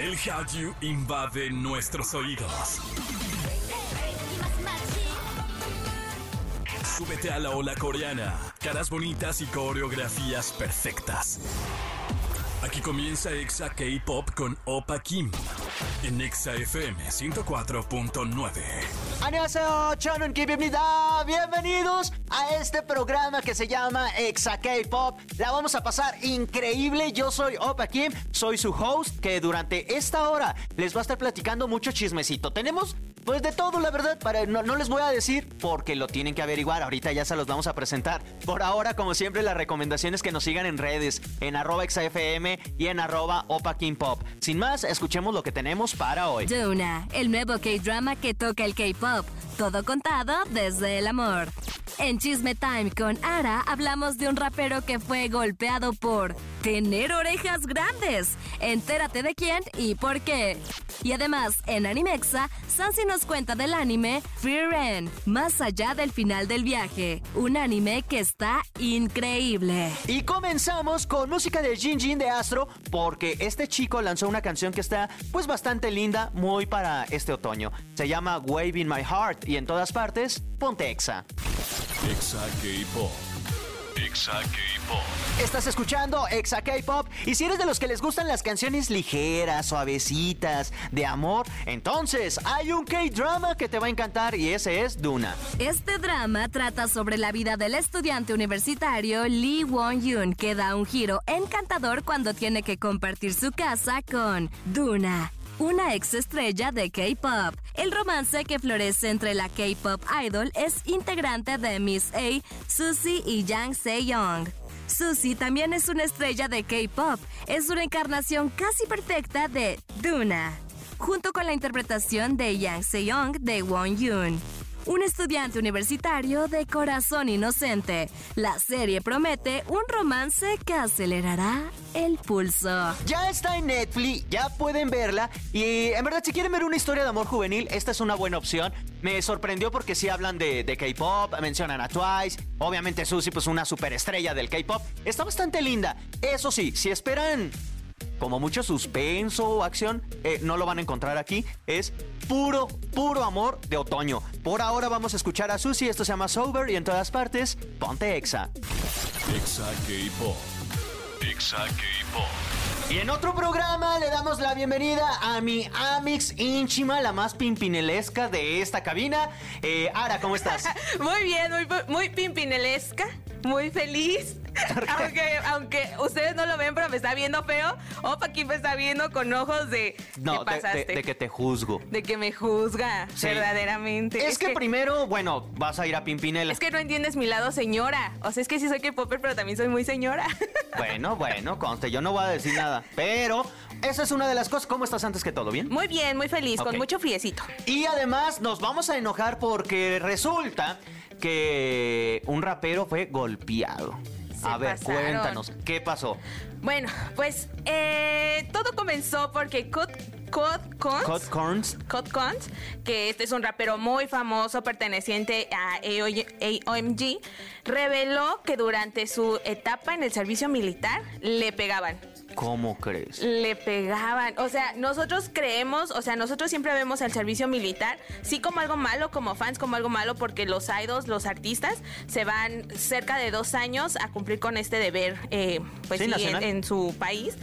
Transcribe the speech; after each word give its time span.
El 0.00 0.16
Hallyu 0.16 0.74
invade 0.80 1.50
nuestros 1.50 2.14
oídos. 2.14 2.80
Súbete 6.96 7.30
a 7.30 7.38
la 7.38 7.50
ola 7.50 7.74
coreana. 7.74 8.34
Caras 8.60 8.88
bonitas 8.88 9.42
y 9.42 9.46
coreografías 9.46 10.52
perfectas. 10.52 11.40
Aquí 12.61 12.81
comienza 12.81 13.31
Exa 13.31 13.69
K-Pop 13.69 14.31
con 14.35 14.57
Opa 14.65 14.99
Kim. 14.99 15.31
En 16.03 16.19
Exa 16.21 16.53
FM 16.55 16.97
104.9. 17.09 18.61
안녕하세요. 19.21 19.95
저는 19.99 20.33
김입니다. 20.33 21.23
Bienvenidos 21.25 22.11
a 22.29 22.55
este 22.55 22.81
programa 22.81 23.41
que 23.41 23.53
se 23.53 23.67
llama 23.67 24.09
Exa 24.17 24.57
K-Pop. 24.57 25.19
La 25.37 25.51
vamos 25.51 25.75
a 25.75 25.81
pasar 25.81 26.15
increíble. 26.23 27.11
Yo 27.11 27.31
soy 27.31 27.55
Opa 27.59 27.87
Kim, 27.87 28.11
soy 28.31 28.57
su 28.57 28.71
host 28.71 29.19
que 29.19 29.39
durante 29.39 29.95
esta 29.95 30.29
hora 30.29 30.55
les 30.75 30.95
va 30.95 30.99
a 30.99 31.03
estar 31.03 31.17
platicando 31.17 31.67
mucho 31.67 31.91
chismecito. 31.91 32.51
Tenemos 32.51 32.95
pues 33.24 33.42
de 33.42 33.52
todo, 33.52 33.80
la 33.80 33.90
verdad, 33.90 34.18
para, 34.18 34.46
no, 34.46 34.62
no 34.62 34.76
les 34.76 34.88
voy 34.88 35.02
a 35.02 35.08
decir 35.08 35.48
porque 35.60 35.96
lo 35.96 36.06
tienen 36.06 36.34
que 36.34 36.42
averiguar. 36.42 36.82
Ahorita 36.82 37.12
ya 37.12 37.24
se 37.24 37.36
los 37.36 37.46
vamos 37.46 37.66
a 37.66 37.74
presentar. 37.74 38.22
Por 38.44 38.62
ahora, 38.62 38.94
como 38.94 39.14
siempre, 39.14 39.42
las 39.42 39.56
recomendaciones 39.56 40.22
que 40.22 40.32
nos 40.32 40.44
sigan 40.44 40.66
en 40.66 40.78
redes, 40.78 41.22
en 41.40 41.56
arroba 41.56 41.84
XFM 41.88 42.58
y 42.78 42.86
en 42.86 43.00
arroba 43.00 43.44
Opa 43.48 43.76
Kim 43.76 43.96
Pop. 43.96 44.22
Sin 44.40 44.58
más, 44.58 44.84
escuchemos 44.84 45.34
lo 45.34 45.42
que 45.42 45.52
tenemos 45.52 45.94
para 45.94 46.28
hoy. 46.28 46.46
Duna, 46.46 47.08
el 47.12 47.30
nuevo 47.30 47.58
K-drama 47.58 48.16
que 48.16 48.34
toca 48.34 48.64
el 48.64 48.74
K-pop. 48.74 49.26
Todo 49.60 49.84
contado 49.84 50.32
desde 50.52 50.96
el 50.96 51.06
amor. 51.06 51.48
En 51.98 52.18
Chisme 52.18 52.54
Time 52.54 52.90
con 52.92 53.22
Ara 53.22 53.62
hablamos 53.66 54.16
de 54.16 54.26
un 54.26 54.36
rapero 54.36 54.80
que 54.86 54.98
fue 54.98 55.28
golpeado 55.28 55.92
por 55.92 56.34
tener 56.62 57.12
orejas 57.12 57.66
grandes. 57.66 58.38
Entérate 58.60 59.22
de 59.22 59.34
quién 59.34 59.62
y 59.76 59.96
por 59.96 60.22
qué. 60.22 60.56
Y 61.02 61.12
además, 61.12 61.62
en 61.66 61.84
Animexa, 61.84 62.48
Sansi 62.68 63.04
nos 63.06 63.26
cuenta 63.26 63.54
del 63.54 63.74
anime 63.74 64.22
Fear 64.38 64.72
End, 64.72 65.10
más 65.26 65.60
allá 65.60 65.94
del 65.94 66.10
final 66.10 66.48
del 66.48 66.64
viaje. 66.64 67.22
Un 67.34 67.56
anime 67.56 68.02
que 68.02 68.20
está 68.20 68.62
increíble. 68.78 69.90
Y 70.06 70.22
comenzamos 70.22 71.06
con 71.06 71.28
música 71.28 71.60
de 71.60 71.76
Jin 71.76 72.00
Jin 72.00 72.18
de 72.18 72.30
Astro, 72.30 72.68
porque 72.90 73.36
este 73.40 73.68
chico 73.68 74.00
lanzó 74.00 74.28
una 74.28 74.42
canción 74.42 74.72
que 74.72 74.80
está 74.80 75.10
pues 75.32 75.46
bastante 75.46 75.90
linda, 75.90 76.30
muy 76.34 76.66
para 76.66 77.04
este 77.04 77.32
otoño. 77.32 77.72
Se 77.94 78.08
llama 78.08 78.38
Waving 78.38 78.88
My 78.88 79.02
Heart 79.02 79.49
y 79.50 79.56
en 79.56 79.66
todas 79.66 79.92
partes, 79.92 80.44
ponte 80.60 80.90
Exa. 80.90 81.24
Exa 82.08 82.46
K-Pop. 82.62 83.10
Exa 83.96 84.40
K-Pop. 84.42 85.02
Estás 85.42 85.66
escuchando 85.66 86.28
Exa 86.28 86.62
K-Pop 86.62 87.08
y 87.26 87.34
si 87.34 87.46
eres 87.46 87.58
de 87.58 87.66
los 87.66 87.80
que 87.80 87.88
les 87.88 88.00
gustan 88.00 88.28
las 88.28 88.44
canciones 88.44 88.90
ligeras, 88.90 89.66
suavecitas, 89.66 90.72
de 90.92 91.04
amor, 91.04 91.46
entonces 91.66 92.38
hay 92.44 92.70
un 92.70 92.84
K-drama 92.84 93.56
que 93.56 93.68
te 93.68 93.80
va 93.80 93.88
a 93.88 93.90
encantar 93.90 94.36
y 94.36 94.50
ese 94.54 94.82
es 94.82 95.02
Duna. 95.02 95.34
Este 95.58 95.98
drama 95.98 96.48
trata 96.48 96.86
sobre 96.86 97.18
la 97.18 97.32
vida 97.32 97.56
del 97.56 97.74
estudiante 97.74 98.32
universitario 98.32 99.24
Lee 99.26 99.64
Won-yoon 99.64 100.34
que 100.34 100.54
da 100.54 100.76
un 100.76 100.86
giro 100.86 101.22
encantador 101.26 102.04
cuando 102.04 102.34
tiene 102.34 102.62
que 102.62 102.78
compartir 102.78 103.34
su 103.34 103.50
casa 103.50 104.00
con 104.08 104.48
Duna, 104.66 105.32
una 105.60 105.94
ex 105.94 106.14
estrella 106.14 106.72
de 106.72 106.90
K-pop. 106.90 107.54
El 107.74 107.92
romance 107.92 108.44
que 108.44 108.58
florece 108.58 109.10
entre 109.10 109.34
la 109.34 109.48
K-pop 109.48 110.02
idol 110.24 110.50
es 110.54 110.80
integrante 110.86 111.58
de 111.58 111.78
Miss 111.78 112.12
A, 112.14 112.40
Suzy 112.66 113.22
y 113.26 113.44
Yang 113.44 113.74
Se-young. 113.74 114.48
Suzy 114.86 115.34
también 115.34 115.72
es 115.74 115.88
una 115.88 116.04
estrella 116.04 116.48
de 116.48 116.64
K-pop. 116.64 117.20
Es 117.46 117.68
una 117.68 117.84
encarnación 117.84 118.48
casi 118.48 118.86
perfecta 118.86 119.48
de 119.48 119.78
Duna, 120.02 120.52
junto 120.98 121.32
con 121.32 121.44
la 121.44 121.52
interpretación 121.52 122.38
de 122.38 122.58
Yang 122.58 122.82
Se-young 122.82 123.38
de 123.40 123.62
Won 123.62 123.98
Yoon. 123.98 124.59
Un 124.86 125.02
estudiante 125.02 125.58
universitario 125.58 126.48
de 126.48 126.66
corazón 126.66 127.28
inocente. 127.28 128.08
La 128.34 128.58
serie 128.58 129.02
promete 129.02 129.62
un 129.68 129.82
romance 129.86 130.58
que 130.64 130.72
acelerará 130.72 131.70
el 131.92 132.16
pulso. 132.16 132.94
Ya 133.04 133.28
está 133.28 133.58
en 133.58 133.66
Netflix, 133.66 134.24
ya 134.30 134.48
pueden 134.48 134.88
verla 134.88 135.28
y 135.52 135.88
en 135.88 136.02
verdad 136.02 136.22
si 136.24 136.32
quieren 136.32 136.50
ver 136.50 136.64
una 136.64 136.76
historia 136.76 137.02
de 137.02 137.10
amor 137.10 137.26
juvenil, 137.26 137.68
esta 137.70 137.90
es 137.90 138.00
una 138.00 138.14
buena 138.14 138.38
opción. 138.38 138.72
Me 139.02 139.20
sorprendió 139.20 139.70
porque 139.70 139.94
sí 139.94 140.08
hablan 140.08 140.38
de, 140.38 140.64
K-Pop, 140.78 141.38
mencionan 141.40 141.80
a 141.80 141.88
Twice, 141.88 142.42
obviamente 142.58 143.04
Suzy 143.04 143.30
pues 143.30 143.46
una 143.46 143.66
superestrella 143.66 144.32
del 144.32 144.48
K-Pop. 144.48 144.82
Está 145.04 145.24
bastante 145.24 145.60
linda. 145.60 145.96
Eso 146.22 146.50
sí, 146.50 146.72
si 146.72 146.90
esperan 146.90 147.50
como 148.18 148.40
mucho 148.40 148.62
suspenso 148.62 149.48
o 149.48 149.62
acción, 149.62 150.02
eh, 150.24 150.38
no 150.42 150.56
lo 150.56 150.66
van 150.66 150.78
a 150.78 150.80
encontrar 150.82 151.18
aquí. 151.18 151.44
Es 151.66 151.92
puro, 152.30 152.68
puro 152.94 153.24
amor 153.24 153.60
de 153.68 153.76
otoño. 153.76 154.22
Por 154.44 154.62
ahora 154.62 154.88
vamos 154.88 155.14
a 155.14 155.16
escuchar 155.16 155.50
a 155.50 155.58
Susie, 155.58 155.90
esto 155.90 156.04
se 156.04 156.12
llama 156.12 156.28
Sober 156.28 156.70
y 156.70 156.76
en 156.76 156.84
todas 156.84 157.10
partes, 157.10 157.58
ponte 157.80 158.16
Exa. 158.16 158.50
Exa 159.34 159.68
K-Pop. 159.88 160.36
Exa 161.28 161.56
K-Pop. 161.56 162.28
Y 162.88 162.98
en 162.98 163.10
otro 163.10 163.34
programa 163.34 163.98
le 163.98 164.10
damos 164.10 164.38
la 164.38 164.54
bienvenida 164.54 165.08
a 165.20 165.40
mi 165.40 165.68
Amix 165.74 166.38
ínchima, 166.38 167.00
la 167.00 167.12
más 167.12 167.34
pimpinelesca 167.34 168.28
de 168.28 168.62
esta 168.62 168.84
cabina. 168.84 169.30
Eh, 169.62 169.90
Ara, 169.92 170.20
¿cómo 170.20 170.36
estás? 170.36 170.68
Muy 171.00 171.24
bien, 171.24 171.50
muy, 171.50 171.66
muy 171.88 172.08
pimpinelesca, 172.10 173.06
muy 173.44 173.70
feliz. 173.70 174.36
Aunque, 174.98 175.22
aunque 175.46 175.90
ustedes 176.00 176.34
no 176.34 176.44
lo 176.44 176.56
ven, 176.58 176.74
pero 176.74 176.88
me 176.88 176.96
está 176.96 177.14
viendo 177.14 177.42
feo. 177.44 177.76
Opa, 178.02 178.26
aquí 178.26 178.44
me 178.44 178.56
está 178.56 178.74
viendo 178.74 179.10
con 179.12 179.32
ojos 179.32 179.70
de. 179.70 179.94
No, 180.18 180.32
¿qué 180.32 180.38
de, 180.38 180.44
pasaste? 180.60 180.84
de- 180.86 180.94
de 180.96 181.02
que 181.02 181.14
te 181.14 181.28
juzgo. 181.28 181.80
De 181.90 182.02
que 182.02 182.16
me 182.16 182.32
juzga, 182.32 183.06
Sí. 183.14 183.28
verdaderamente. 183.28 184.26
Es, 184.26 184.38
que, 184.38 184.50
primero, 184.50 185.06
bueno, 185.06 185.46
vas 185.52 185.78
a 185.78 185.86
ir 185.86 185.94
a 185.94 186.02
Pimpinela. 186.02 186.52
Es 186.52 186.58
que 186.58 186.70
no 186.72 186.78
entiendes 186.78 187.14
mi 187.16 187.26
lado 187.26 187.52
señora. 187.52 188.12
O 188.22 188.32
sea, 188.32 188.40
es 188.42 188.48
que 188.48 188.58
sí 188.58 188.68
soy 188.68 188.80
K-Popper, 188.80 189.20
pero 189.20 189.36
también 189.36 189.56
soy 189.56 189.68
muy 189.68 189.84
señora. 189.84 190.26
Bueno, 190.76 191.16
bueno, 191.16 191.58
conste, 191.58 191.90
yo 191.90 192.00
no 192.00 192.12
voy 192.12 192.22
a 192.24 192.28
decir 192.28 192.54
nada. 192.54 192.84
Pero 192.94 193.44
esa 193.82 194.04
es 194.04 194.12
una 194.12 194.28
de 194.28 194.34
las 194.36 194.48
cosas. 194.48 194.66
¿Cómo 194.68 194.84
estás 194.84 195.02
antes 195.04 195.22
que 195.24 195.32
todo? 195.32 195.50
¿Bien? 195.50 195.68
Muy 195.68 195.88
bien, 195.88 196.16
muy 196.16 196.28
feliz, 196.28 196.60
con 196.62 196.78
mucho 196.78 196.98
friecito. 197.00 197.42
Y 197.66 197.86
además 197.86 198.40
nos 198.40 198.60
vamos 198.60 198.88
a 198.88 198.96
enojar 198.96 199.38
porque 199.40 199.98
resulta 200.00 200.78
que 201.20 202.22
un 202.26 202.42
rapero 202.42 202.86
fue 202.86 203.06
golpeado. 203.06 203.98
Se 204.40 204.48
a 204.48 204.56
ver, 204.56 204.78
pasaron. 204.78 205.02
cuéntanos, 205.02 205.52
¿qué 205.64 205.80
pasó? 205.80 206.16
Bueno, 206.62 206.88
pues 207.14 207.48
eh, 207.64 208.48
todo 208.52 208.72
comenzó 208.74 209.30
porque. 209.32 209.70
Cut 209.70 211.28
Cons, 211.28 211.76
que 212.84 213.10
este 213.10 213.24
es 213.24 213.32
un 213.32 213.42
rapero 213.42 213.78
muy 213.78 214.06
famoso 214.06 214.62
perteneciente 214.62 215.48
a 215.50 215.80
AOMG, 215.82 217.20
reveló 217.64 218.40
que 218.44 218.56
durante 218.56 219.08
su 219.08 219.40
etapa 219.44 219.94
en 219.94 220.04
el 220.04 220.12
servicio 220.12 220.48
militar 220.48 221.02
le 221.20 221.52
pegaban. 221.52 221.98
¿Cómo 222.40 222.74
crees? 222.78 223.22
Le 223.22 223.54
pegaban. 223.54 224.32
O 224.38 224.48
sea, 224.48 224.72
nosotros 224.74 225.30
creemos, 225.30 225.90
o 225.90 226.00
sea, 226.00 226.16
nosotros 226.16 226.48
siempre 226.48 226.72
vemos 226.72 227.02
el 227.02 227.12
servicio 227.12 227.48
militar, 227.48 227.98
sí 228.22 228.40
como 228.40 228.60
algo 228.60 228.78
malo, 228.78 229.10
como 229.10 229.34
fans 229.34 229.58
como 229.58 229.76
algo 229.76 229.90
malo, 229.90 230.14
porque 230.14 230.46
los 230.46 230.70
idols, 230.70 231.06
los 231.06 231.26
artistas, 231.26 231.82
se 232.06 232.24
van 232.24 232.66
cerca 232.74 233.18
de 233.18 233.30
dos 233.30 233.54
años 233.54 233.96
a 233.96 234.08
cumplir 234.08 234.40
con 234.40 234.56
este 234.56 234.78
deber, 234.78 235.18
eh, 235.30 235.60
pues 235.86 236.00
Sí, 236.00 236.10
sí, 236.16 236.24
en, 236.24 236.42
en 236.42 236.64
su 236.64 236.94
país. 236.98 237.36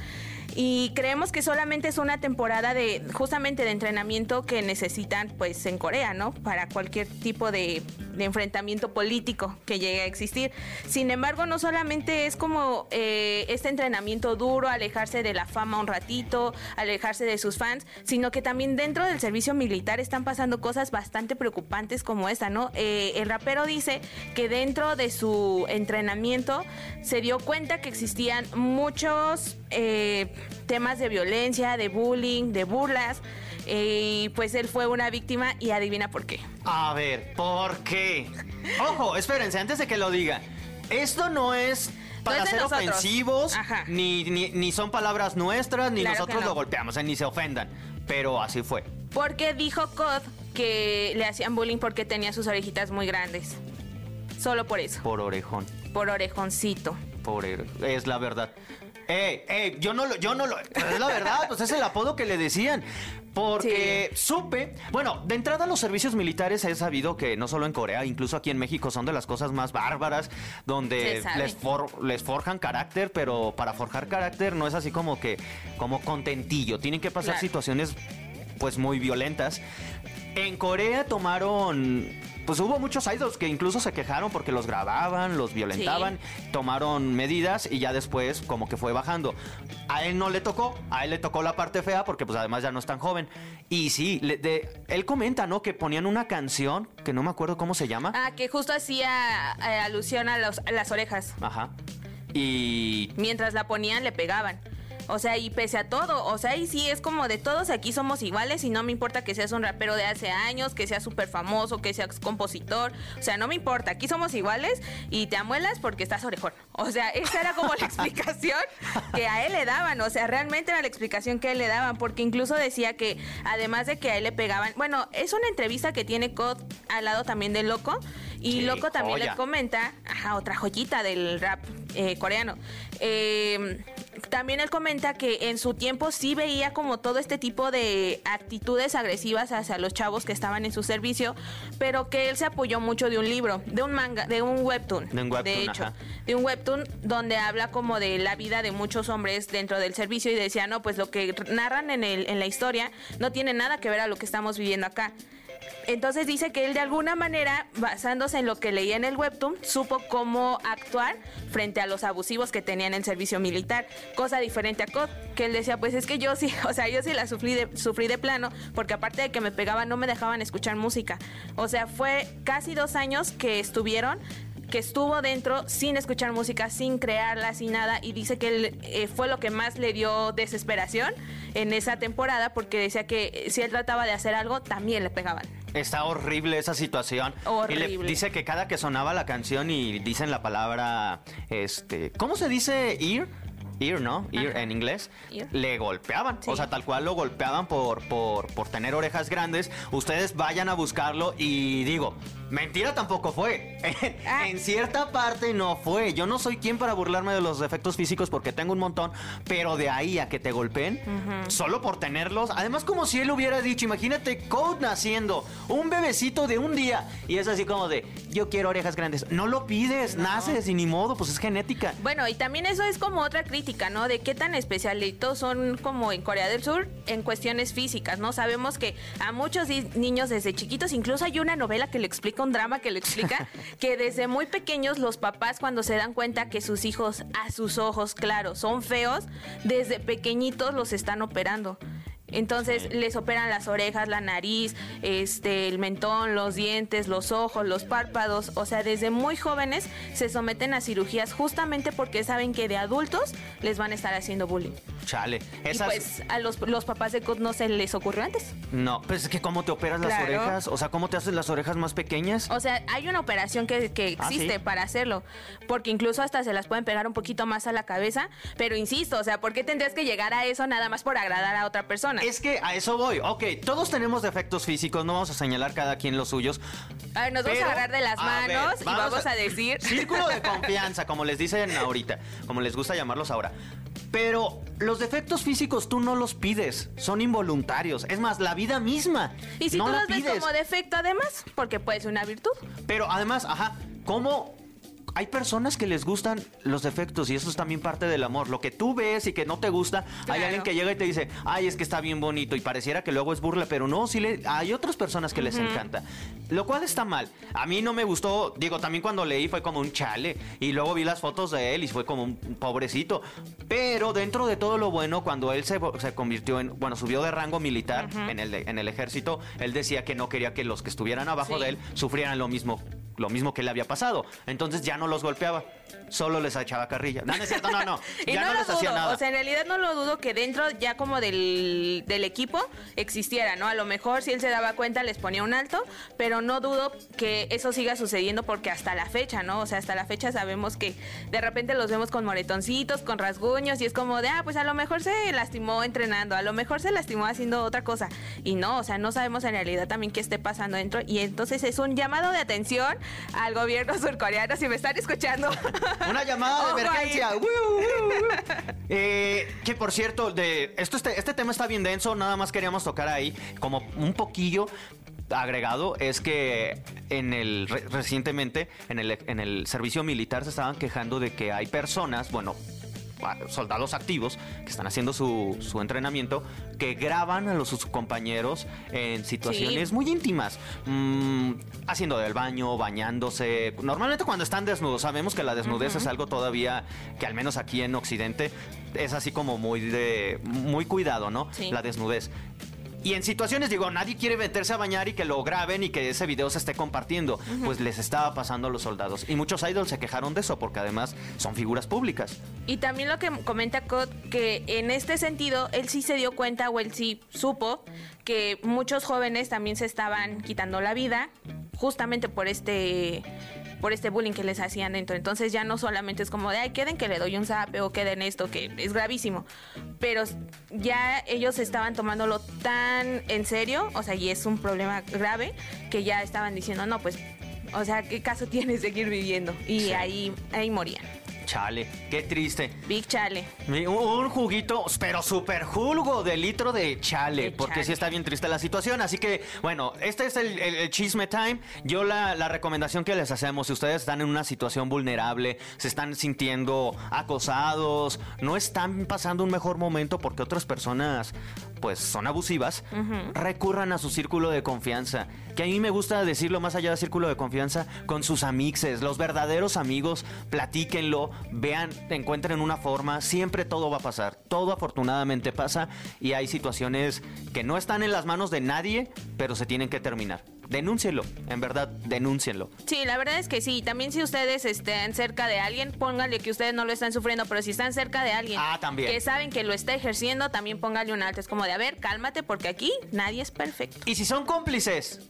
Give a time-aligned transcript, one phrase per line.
[0.59, 5.77] Y creemos que solamente es una temporada de, justamente de entrenamiento que necesitan, pues, en
[5.77, 6.31] Corea, ¿no?
[6.31, 7.83] Para cualquier tipo de,
[8.17, 10.51] enfrentamiento político que llegue a existir.
[10.87, 15.85] Sin embargo, no solamente es como eh, este entrenamiento duro, alejarse de la fama un
[15.85, 20.89] ratito, alejarse de sus fans, sino que también dentro del servicio militar están pasando cosas
[20.89, 22.71] bastante preocupantes como esta, ¿no?
[22.73, 24.01] Eh, el rapero dice
[24.33, 26.63] que dentro de su entrenamiento
[27.03, 30.33] se dio cuenta que existían muchos eh,
[30.65, 33.21] temas de violencia, de bullying, de burlas,
[33.65, 36.39] eh, y pues él fue una víctima y adivina por qué.
[36.65, 38.29] A ver, ¿por qué?
[38.81, 40.41] Ojo, espérense, antes de que lo diga.
[40.89, 41.89] Esto no es
[42.23, 42.81] para No ser nosotros.
[42.87, 43.53] ofensivos,
[43.87, 46.47] ni, ni, ni son palabras nuestras, ni Claro nosotros no.
[46.47, 47.69] lo golpeamos, eh, ni se ofendan.
[48.07, 48.83] Pero así fue.
[49.13, 50.21] Porque dijo Cod
[50.53, 53.57] que le hacían bullying porque tenía sus orejitas muy grandes.
[54.39, 55.65] Solo por eso, Por orejón.
[55.93, 56.95] por orejoncito.
[57.23, 58.51] Por ore- Es la verdad.
[59.07, 62.15] Ey, ey, yo no lo, yo no lo, es la verdad, pues es el apodo
[62.15, 62.83] que le decían.
[63.33, 68.03] Porque supe, bueno, de entrada los servicios militares he sabido que no solo en Corea,
[68.03, 70.31] incluso aquí en México son de las cosas más bárbaras,
[70.65, 75.37] donde les, for- les forjan carácter, pero para forjar carácter no es así como que,
[75.77, 77.41] como contentillo, tienen que pasar Claro.
[77.41, 77.95] situaciones
[78.57, 79.61] pues muy violentas.
[80.33, 82.09] En Corea tomaron,
[82.47, 86.17] pues hubo muchos idols que incluso se quejaron porque los grababan, los violentaban,
[86.51, 89.35] tomaron medidas y ya después como que fue bajando.
[89.89, 92.63] A él no le tocó, a él le tocó la parte fea porque pues además
[92.63, 93.27] ya no es tan joven.
[93.69, 95.61] Y sí, le- de, él comenta, ¿no?
[95.61, 98.13] Que ponían una canción que no me acuerdo cómo se llama.
[98.15, 101.35] Ah, que justo hacía eh, alusión a, los- a las orejas.
[101.41, 101.69] Ajá.
[102.33, 104.59] Y Mientras la ponían, le pegaban.
[105.07, 107.93] O sea, y pese a todo, o sea, y sí es como de todos aquí
[107.93, 111.03] somos iguales y no me importa que seas un rapero de hace años, que seas
[111.03, 115.37] súper famoso, que seas compositor, o sea, no me importa, aquí somos iguales y te
[115.37, 116.53] amuelas porque estás orejón.
[116.73, 118.59] O sea, esa era como la explicación
[119.15, 121.67] que a él le daban, o sea, realmente era la explicación que a él le
[121.67, 125.47] daban, porque incluso decía que además de que a él le pegaban, bueno, es una
[125.47, 126.57] entrevista que tiene Cod
[126.89, 127.99] al lado también de Loco
[128.39, 129.31] y Loco también joya.
[129.31, 131.63] le comenta, ajá, otra joyita del rap
[131.95, 132.57] eh, coreano.
[132.99, 133.83] Eh,
[134.29, 138.95] también él comenta que en su tiempo sí veía como todo este tipo de actitudes
[138.95, 141.35] agresivas hacia los chavos que estaban en su servicio,
[141.77, 145.09] pero que él se apoyó mucho de un libro, de un manga, de un webtoon,
[145.09, 145.93] De un webtoon, hecho, ajá.
[146.25, 150.31] de un webtoon donde habla como de la vida de muchos hombres dentro del servicio
[150.31, 153.77] y decía, no, pues lo que narran en, el, en la historia no tiene nada
[153.77, 155.11] que ver a lo que estamos viviendo acá.
[155.87, 159.55] Entonces dice que él de alguna manera, basándose en lo que leía en el webtoon,
[159.61, 161.15] supo cómo actuar
[161.49, 163.87] frente a los abusivos que tenía en el servicio militar.
[164.15, 167.01] Cosa diferente a Cod, que él decía, pues es que yo sí, o sea, yo
[167.01, 170.07] sí la sufrí de, sufrí de plano, porque aparte de que me pegaban, no me
[170.07, 171.19] dejaban escuchar música.
[171.55, 174.19] O sea, fue casi dos años que estuvieron
[174.69, 179.07] que estuvo dentro sin escuchar música, sin crearla, sin nada, y dice que él, eh,
[179.07, 181.13] fue lo que más le dio desesperación
[181.53, 185.45] en esa temporada, porque decía que si él trataba de hacer algo, también le pegaban.
[185.79, 187.33] Está horrible esa situación.
[187.41, 188.07] Y le Horrible.
[188.09, 192.97] dice que cada que sonaba la canción y dicen la palabra, este, ¿cómo se dice
[192.99, 193.27] ear?
[193.79, 194.27] Ear, ¿no?
[194.31, 194.61] Ear Ajá.
[194.63, 195.11] en inglés.
[195.31, 195.47] Ear.
[195.51, 196.39] Le golpeaban.
[196.41, 196.49] Sí.
[196.49, 199.69] O sea, tal cual lo golpeaban por, por, por tener orejas grandes.
[199.91, 202.15] Ustedes vayan a buscarlo y digo,
[202.49, 203.77] mentira tampoco fue.
[204.27, 204.49] Ah.
[204.49, 206.13] en cierta parte no fue.
[206.13, 209.11] Yo no soy quien para burlarme de los defectos físicos porque tengo un montón,
[209.45, 211.01] pero de ahí a que te golpeen,
[211.47, 212.49] solo por tenerlos.
[212.55, 217.37] Además, como si él hubiera dicho, imagínate Code naciendo, un bebecito de un día, y
[217.37, 219.29] es así como de, yo quiero orejas grandes.
[219.31, 221.93] No lo pides, naces y ni modo, pues es genética.
[222.03, 224.07] Bueno, y también eso es como otra crítica, ¿no?
[224.07, 228.33] De qué tan especialitos son como en Corea del Sur en cuestiones físicas, ¿no?
[228.33, 232.51] Sabemos que a muchos niños desde chiquitos, incluso hay una novela que le explica, un
[232.51, 233.47] drama que le explica,
[233.79, 237.77] que desde muy pequeños los papás cuando se dan cuenta que sus hijos a sus
[237.77, 239.25] ojos, claro, son feos,
[239.63, 241.77] desde pequeñitos los están operando.
[242.27, 242.89] Entonces Sí.
[242.89, 248.51] les operan las orejas, la nariz, este, el mentón, los dientes, los ojos, los párpados.
[248.55, 253.33] O sea, desde muy jóvenes se someten a cirugías justamente porque saben que de adultos
[253.61, 254.73] les van a estar haciendo bullying.
[255.05, 255.39] Chale.
[255.63, 258.53] Y Esas, pues a los, los papás de Cod no se les ocurrió antes.
[258.71, 261.49] No, pues es que cómo te operas las orejas, o sea, cómo te haces las
[261.49, 262.49] orejas más pequeñas.
[262.51, 264.59] O sea, hay una operación que, que Ah, existe ¿sí?
[264.59, 265.23] para hacerlo,
[265.67, 269.17] porque incluso hasta se las pueden pegar un poquito más a la cabeza, pero insisto,
[269.19, 271.87] o sea, ¿por qué tendrías que llegar a eso nada más por agradar a otra
[271.87, 272.16] persona?
[272.23, 273.19] Es que a eso voy.
[273.19, 276.59] Ok, todos tenemos defectos físicos, no vamos a señalar cada quien los suyos.
[277.15, 279.77] A ver, nos vamos a agarrar de las ver, manos y vamos a decir...
[279.87, 283.51] Círculo de confianza, como les dicen ahorita, como les gusta llamarlos ahora.
[284.11, 288.05] Pero los defectos físicos tú no los pides, son involuntarios.
[288.09, 289.33] Es más, la vida misma.
[289.59, 292.51] Y si no tú los ves como defecto además, porque puede ser una virtud.
[292.85, 293.75] Pero además, ajá,
[294.05, 294.56] ¿cómo?
[295.17, 298.49] Hay personas que les gustan los defectos y eso es también parte del amor.
[298.49, 301.05] Lo que tú ves y que no te gusta, hay alguien que llega y te
[301.05, 304.05] dice, ay, es que está bien bonito y pareciera que luego es burla, pero no,
[304.05, 306.03] sí le, hay otras personas que les encanta.
[306.51, 307.29] Lo cual está mal.
[307.55, 310.93] A mí no me gustó, digo, también cuando leí fue como un chale y luego
[310.93, 313.23] vi las fotos de él y fue como un pobrecito.
[313.67, 317.31] Pero dentro de todo lo bueno, cuando él se, se convirtió en, bueno, subió de
[317.31, 320.91] rango militar en, el, en el ejército, él decía que no quería que los que
[320.91, 321.63] estuvieran abajo Sí.
[321.63, 322.79] de él sufrieran lo mismo
[323.17, 324.25] lo mismo que le había pasado.
[324.45, 325.65] Entonces ya no los golpeaba,
[326.09, 327.23] solo les echaba carrilla.
[327.25, 327.99] No, no es cierto, no, no.
[328.25, 329.13] Y ya no, no, lo les hacía dudo, nada.
[329.13, 332.59] o sea, en realidad no lo dudo que dentro ya como del, del equipo
[332.95, 333.67] existiera, ¿no?
[333.67, 335.83] A lo mejor si él se daba cuenta les ponía un alto,
[336.17, 339.59] pero no dudo que eso siga sucediendo porque hasta la fecha, ¿no?
[339.59, 340.95] O sea, hasta la fecha sabemos que
[341.29, 344.63] de repente los vemos con moretoncitos, con rasguños y es como de, ah, pues a
[344.63, 348.09] lo mejor se lastimó entrenando, a lo mejor se lastimó haciendo otra cosa.
[348.43, 351.63] Y no, o sea, no sabemos en realidad también qué esté pasando dentro y entonces
[351.63, 352.97] es un llamado de atención
[353.33, 355.49] al gobierno surcoreano, si me están escuchando,
[356.09, 357.29] Una llamada de emergencia.
[358.89, 362.83] Eh, que por cierto, de esto este, este tema está bien denso, nada más queríamos
[362.83, 364.67] tocar ahí como un poquillo
[365.29, 370.75] agregado es que en el re- recientemente en el, en el servicio militar se estaban
[370.77, 372.55] quejando de que hay personas, bueno,
[373.49, 376.43] soldados activos que están haciendo su, su entrenamiento
[376.77, 379.95] que graban a los sus compañeros en situaciones Sí.
[379.95, 381.51] muy íntimas, mm,
[381.87, 383.73] haciendo del baño, bañándose.
[383.81, 386.83] Normalmente cuando están desnudos, sabemos que la desnudez es algo todavía
[387.19, 388.51] que al menos aquí en Occidente
[388.93, 391.47] es así como muy de muy cuidado, ¿no?
[391.51, 391.71] Sí.
[391.71, 392.29] La desnudez.
[393.03, 396.09] Y en situaciones, digo, nadie quiere meterse a bañar y que lo graben y que
[396.09, 397.39] ese video se esté compartiendo.
[397.63, 399.25] Pues les estaba pasando a los soldados.
[399.29, 402.37] Y muchos idols se quejaron de eso porque además son figuras públicas.
[402.65, 406.69] Y también lo que comenta Cod, que en este sentido, él sí se dio cuenta
[406.69, 407.85] o él sí supo
[408.25, 411.29] que muchos jóvenes también se estaban quitando la vida
[411.77, 413.23] justamente por este
[413.81, 415.15] por este bullying que les hacían dentro.
[415.15, 417.91] Entonces ya no solamente es como de, ay, queden que le doy un zape o
[417.91, 419.45] queden esto, que es gravísimo.
[419.99, 420.23] Pero
[420.71, 425.53] ya ellos estaban tomándolo tan en serio, o sea, y es un problema grave,
[425.91, 427.17] que ya estaban diciendo, no, pues,
[427.73, 429.55] o sea, ¿qué caso tiene seguir viviendo?
[429.67, 429.93] Y Sí.
[429.93, 431.03] ahí, ahí morían.
[431.47, 432.69] Chale, qué triste.
[432.89, 433.45] Big Chale.
[433.69, 437.85] Un un juguito, pero súper julgo de litro de chale, De porque chale.
[437.85, 438.99] sí está bien triste la situación.
[439.01, 441.59] Así que, bueno, este es el, el- el chisme time.
[441.85, 445.87] Yo la, la recomendación que les hacemos, si ustedes están en una situación vulnerable, se
[445.87, 451.33] están sintiendo acosados, no están pasando un mejor momento porque otras personas,
[451.79, 452.83] pues, son abusivas,
[453.33, 455.27] recurran a su círculo de confianza.
[455.55, 459.01] Que a mí me gusta decirlo más allá del círculo de confianza, con sus amixes,
[459.01, 465.51] los verdaderos amigos, platíquenlo, vean, encuentren una forma, siempre todo va a pasar, todo afortunadamente
[465.51, 465.89] pasa
[466.19, 467.21] y hay situaciones
[467.53, 470.43] que no están en las manos de nadie, pero se tienen que terminar.
[470.69, 472.69] Denúncienlo, en verdad, denúncienlo.
[472.85, 473.81] Sí, la verdad es que sí.
[473.81, 477.61] También si ustedes estén cerca de alguien, pónganle que ustedes no lo están sufriendo, pero
[477.61, 479.09] si están cerca de alguien Ah, también.
[479.09, 481.39] que saben que lo está ejerciendo, también pónganle un alto.
[481.39, 483.99] Es como de, a ver, cálmate porque aquí nadie es perfecto.
[484.05, 485.21] Y si son cómplices,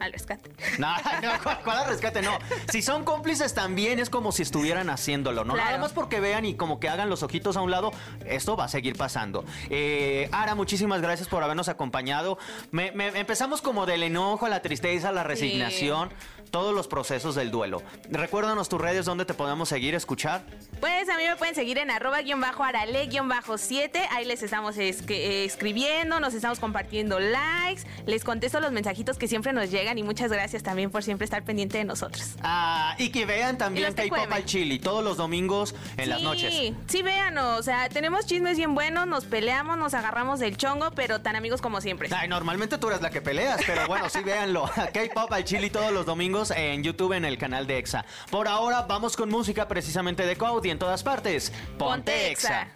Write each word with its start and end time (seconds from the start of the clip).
Al 0.00 0.12
rescate. 0.12 0.50
No, 0.78 0.94
no, 1.22 1.30
¿cuál, 1.42 1.60
cuál 1.62 1.78
al 1.78 1.88
rescate? 1.88 2.22
No. 2.22 2.38
Si 2.72 2.82
son 2.82 3.04
cómplices 3.04 3.54
también 3.54 3.98
es 3.98 4.10
como 4.10 4.32
si 4.32 4.42
estuvieran 4.42 4.88
haciéndolo, 4.90 5.44
¿no? 5.44 5.52
Claro. 5.54 5.68
Nada 5.70 5.80
más 5.82 5.92
porque 5.92 6.20
vean 6.20 6.44
y 6.46 6.54
como 6.54 6.80
que 6.80 6.88
hagan 6.88 7.08
los 7.10 7.22
ojitos 7.22 7.56
a 7.56 7.60
un 7.60 7.70
lado, 7.70 7.92
esto 8.26 8.56
va 8.56 8.64
a 8.64 8.68
seguir 8.68 8.96
pasando. 8.96 9.44
Eh, 9.68 10.28
Ara, 10.32 10.54
muchísimas 10.54 11.00
gracias 11.02 11.28
por 11.28 11.42
habernos 11.42 11.68
acompañado. 11.68 12.38
Me- 12.70 12.92
me- 12.92 13.08
empezamos 13.08 13.60
como 13.62 13.86
del 13.86 14.02
enojo 14.02 14.46
a 14.46 14.48
la 14.48 14.62
tristeza, 14.62 15.10
a 15.10 15.12
la 15.12 15.22
resignación, 15.22 16.10
todos 16.50 16.74
los 16.74 16.88
procesos 16.88 17.34
del 17.34 17.50
duelo. 17.50 17.82
Recuérdanos 18.10 18.68
tus 18.68 18.80
redes 18.80 19.04
donde 19.04 19.24
te 19.24 19.34
podemos 19.34 19.68
seguir, 19.68 19.94
escuchar. 19.94 20.42
Pues 20.80 21.08
a 21.08 21.16
mí 21.16 21.24
me 21.28 21.36
pueden 21.36 21.54
seguir 21.54 21.78
en 21.78 21.90
arroba 21.90 22.22
guion 22.22 22.40
bajo 22.40 22.64
arale 22.64 23.06
guion 23.06 23.28
bajo 23.28 23.58
7. 23.58 24.08
Ahí 24.10 24.24
les 24.24 24.42
estamos 24.42 24.76
escribiendo, 24.78 26.20
nos 26.20 26.34
estamos 26.34 26.58
compartiendo 26.58 27.20
likes, 27.20 27.82
les 28.06 28.24
contesto 28.24 28.60
los 28.60 28.72
mensajitos 28.72 29.18
que 29.18 29.28
siempre 29.28 29.52
nos 29.52 29.70
llegan 29.70 29.98
y 29.98 30.02
muchas 30.02 30.30
gracias 30.32 30.62
también 30.62 30.90
por 30.90 31.02
siempre 31.02 31.24
estar 31.24 31.42
pendiente 31.44 31.78
de 31.78 31.84
nosotros. 31.84 32.34
Ah, 32.42 32.94
y 32.98 33.10
que 33.10 33.26
vean 33.26 33.58
también 33.58 33.92
K-Pop 33.94 34.30
al 34.30 34.44
Chili 34.44 34.78
todos 34.78 35.04
los 35.04 35.16
domingos 35.16 35.74
en 35.96 36.08
las 36.08 36.18
Sí, 36.18 36.24
noches. 36.24 36.72
Sí, 36.88 37.02
véanos, 37.02 37.58
o 37.60 37.62
sea, 37.62 37.88
tenemos 37.88 38.26
chismes 38.26 38.56
bien 38.56 38.74
buenos, 38.74 39.06
nos 39.06 39.24
peleamos, 39.24 39.78
nos 39.78 39.94
agarramos 39.94 40.40
del 40.40 40.56
chongo, 40.56 40.90
pero 40.92 41.20
tan 41.20 41.36
amigos 41.36 41.60
como 41.60 41.80
siempre. 41.80 42.08
Ay, 42.12 42.28
normalmente 42.28 42.78
tú 42.78 42.88
eres 42.88 43.00
la 43.02 43.10
que 43.10 43.20
peleas, 43.20 43.60
pero 43.66 43.86
bueno, 43.86 44.08
sí 44.08 44.20
véanlo. 44.22 44.70
K-Pop 44.94 45.32
al 45.32 45.44
Chili 45.44 45.70
todos 45.70 45.92
los 45.92 46.06
domingos 46.06 46.39
en 46.50 46.82
YouTube 46.82 47.12
en 47.12 47.26
el 47.26 47.36
canal 47.36 47.66
de 47.66 47.76
EXA. 47.76 48.06
Por 48.30 48.48
ahora 48.48 48.82
vamos 48.82 49.14
con 49.14 49.28
música 49.28 49.68
precisamente 49.68 50.24
de 50.24 50.36
Code 50.36 50.68
y 50.68 50.70
en 50.70 50.78
todas 50.78 51.02
partes. 51.02 51.52
Ponte, 51.78 52.30
EXA. 52.30 52.68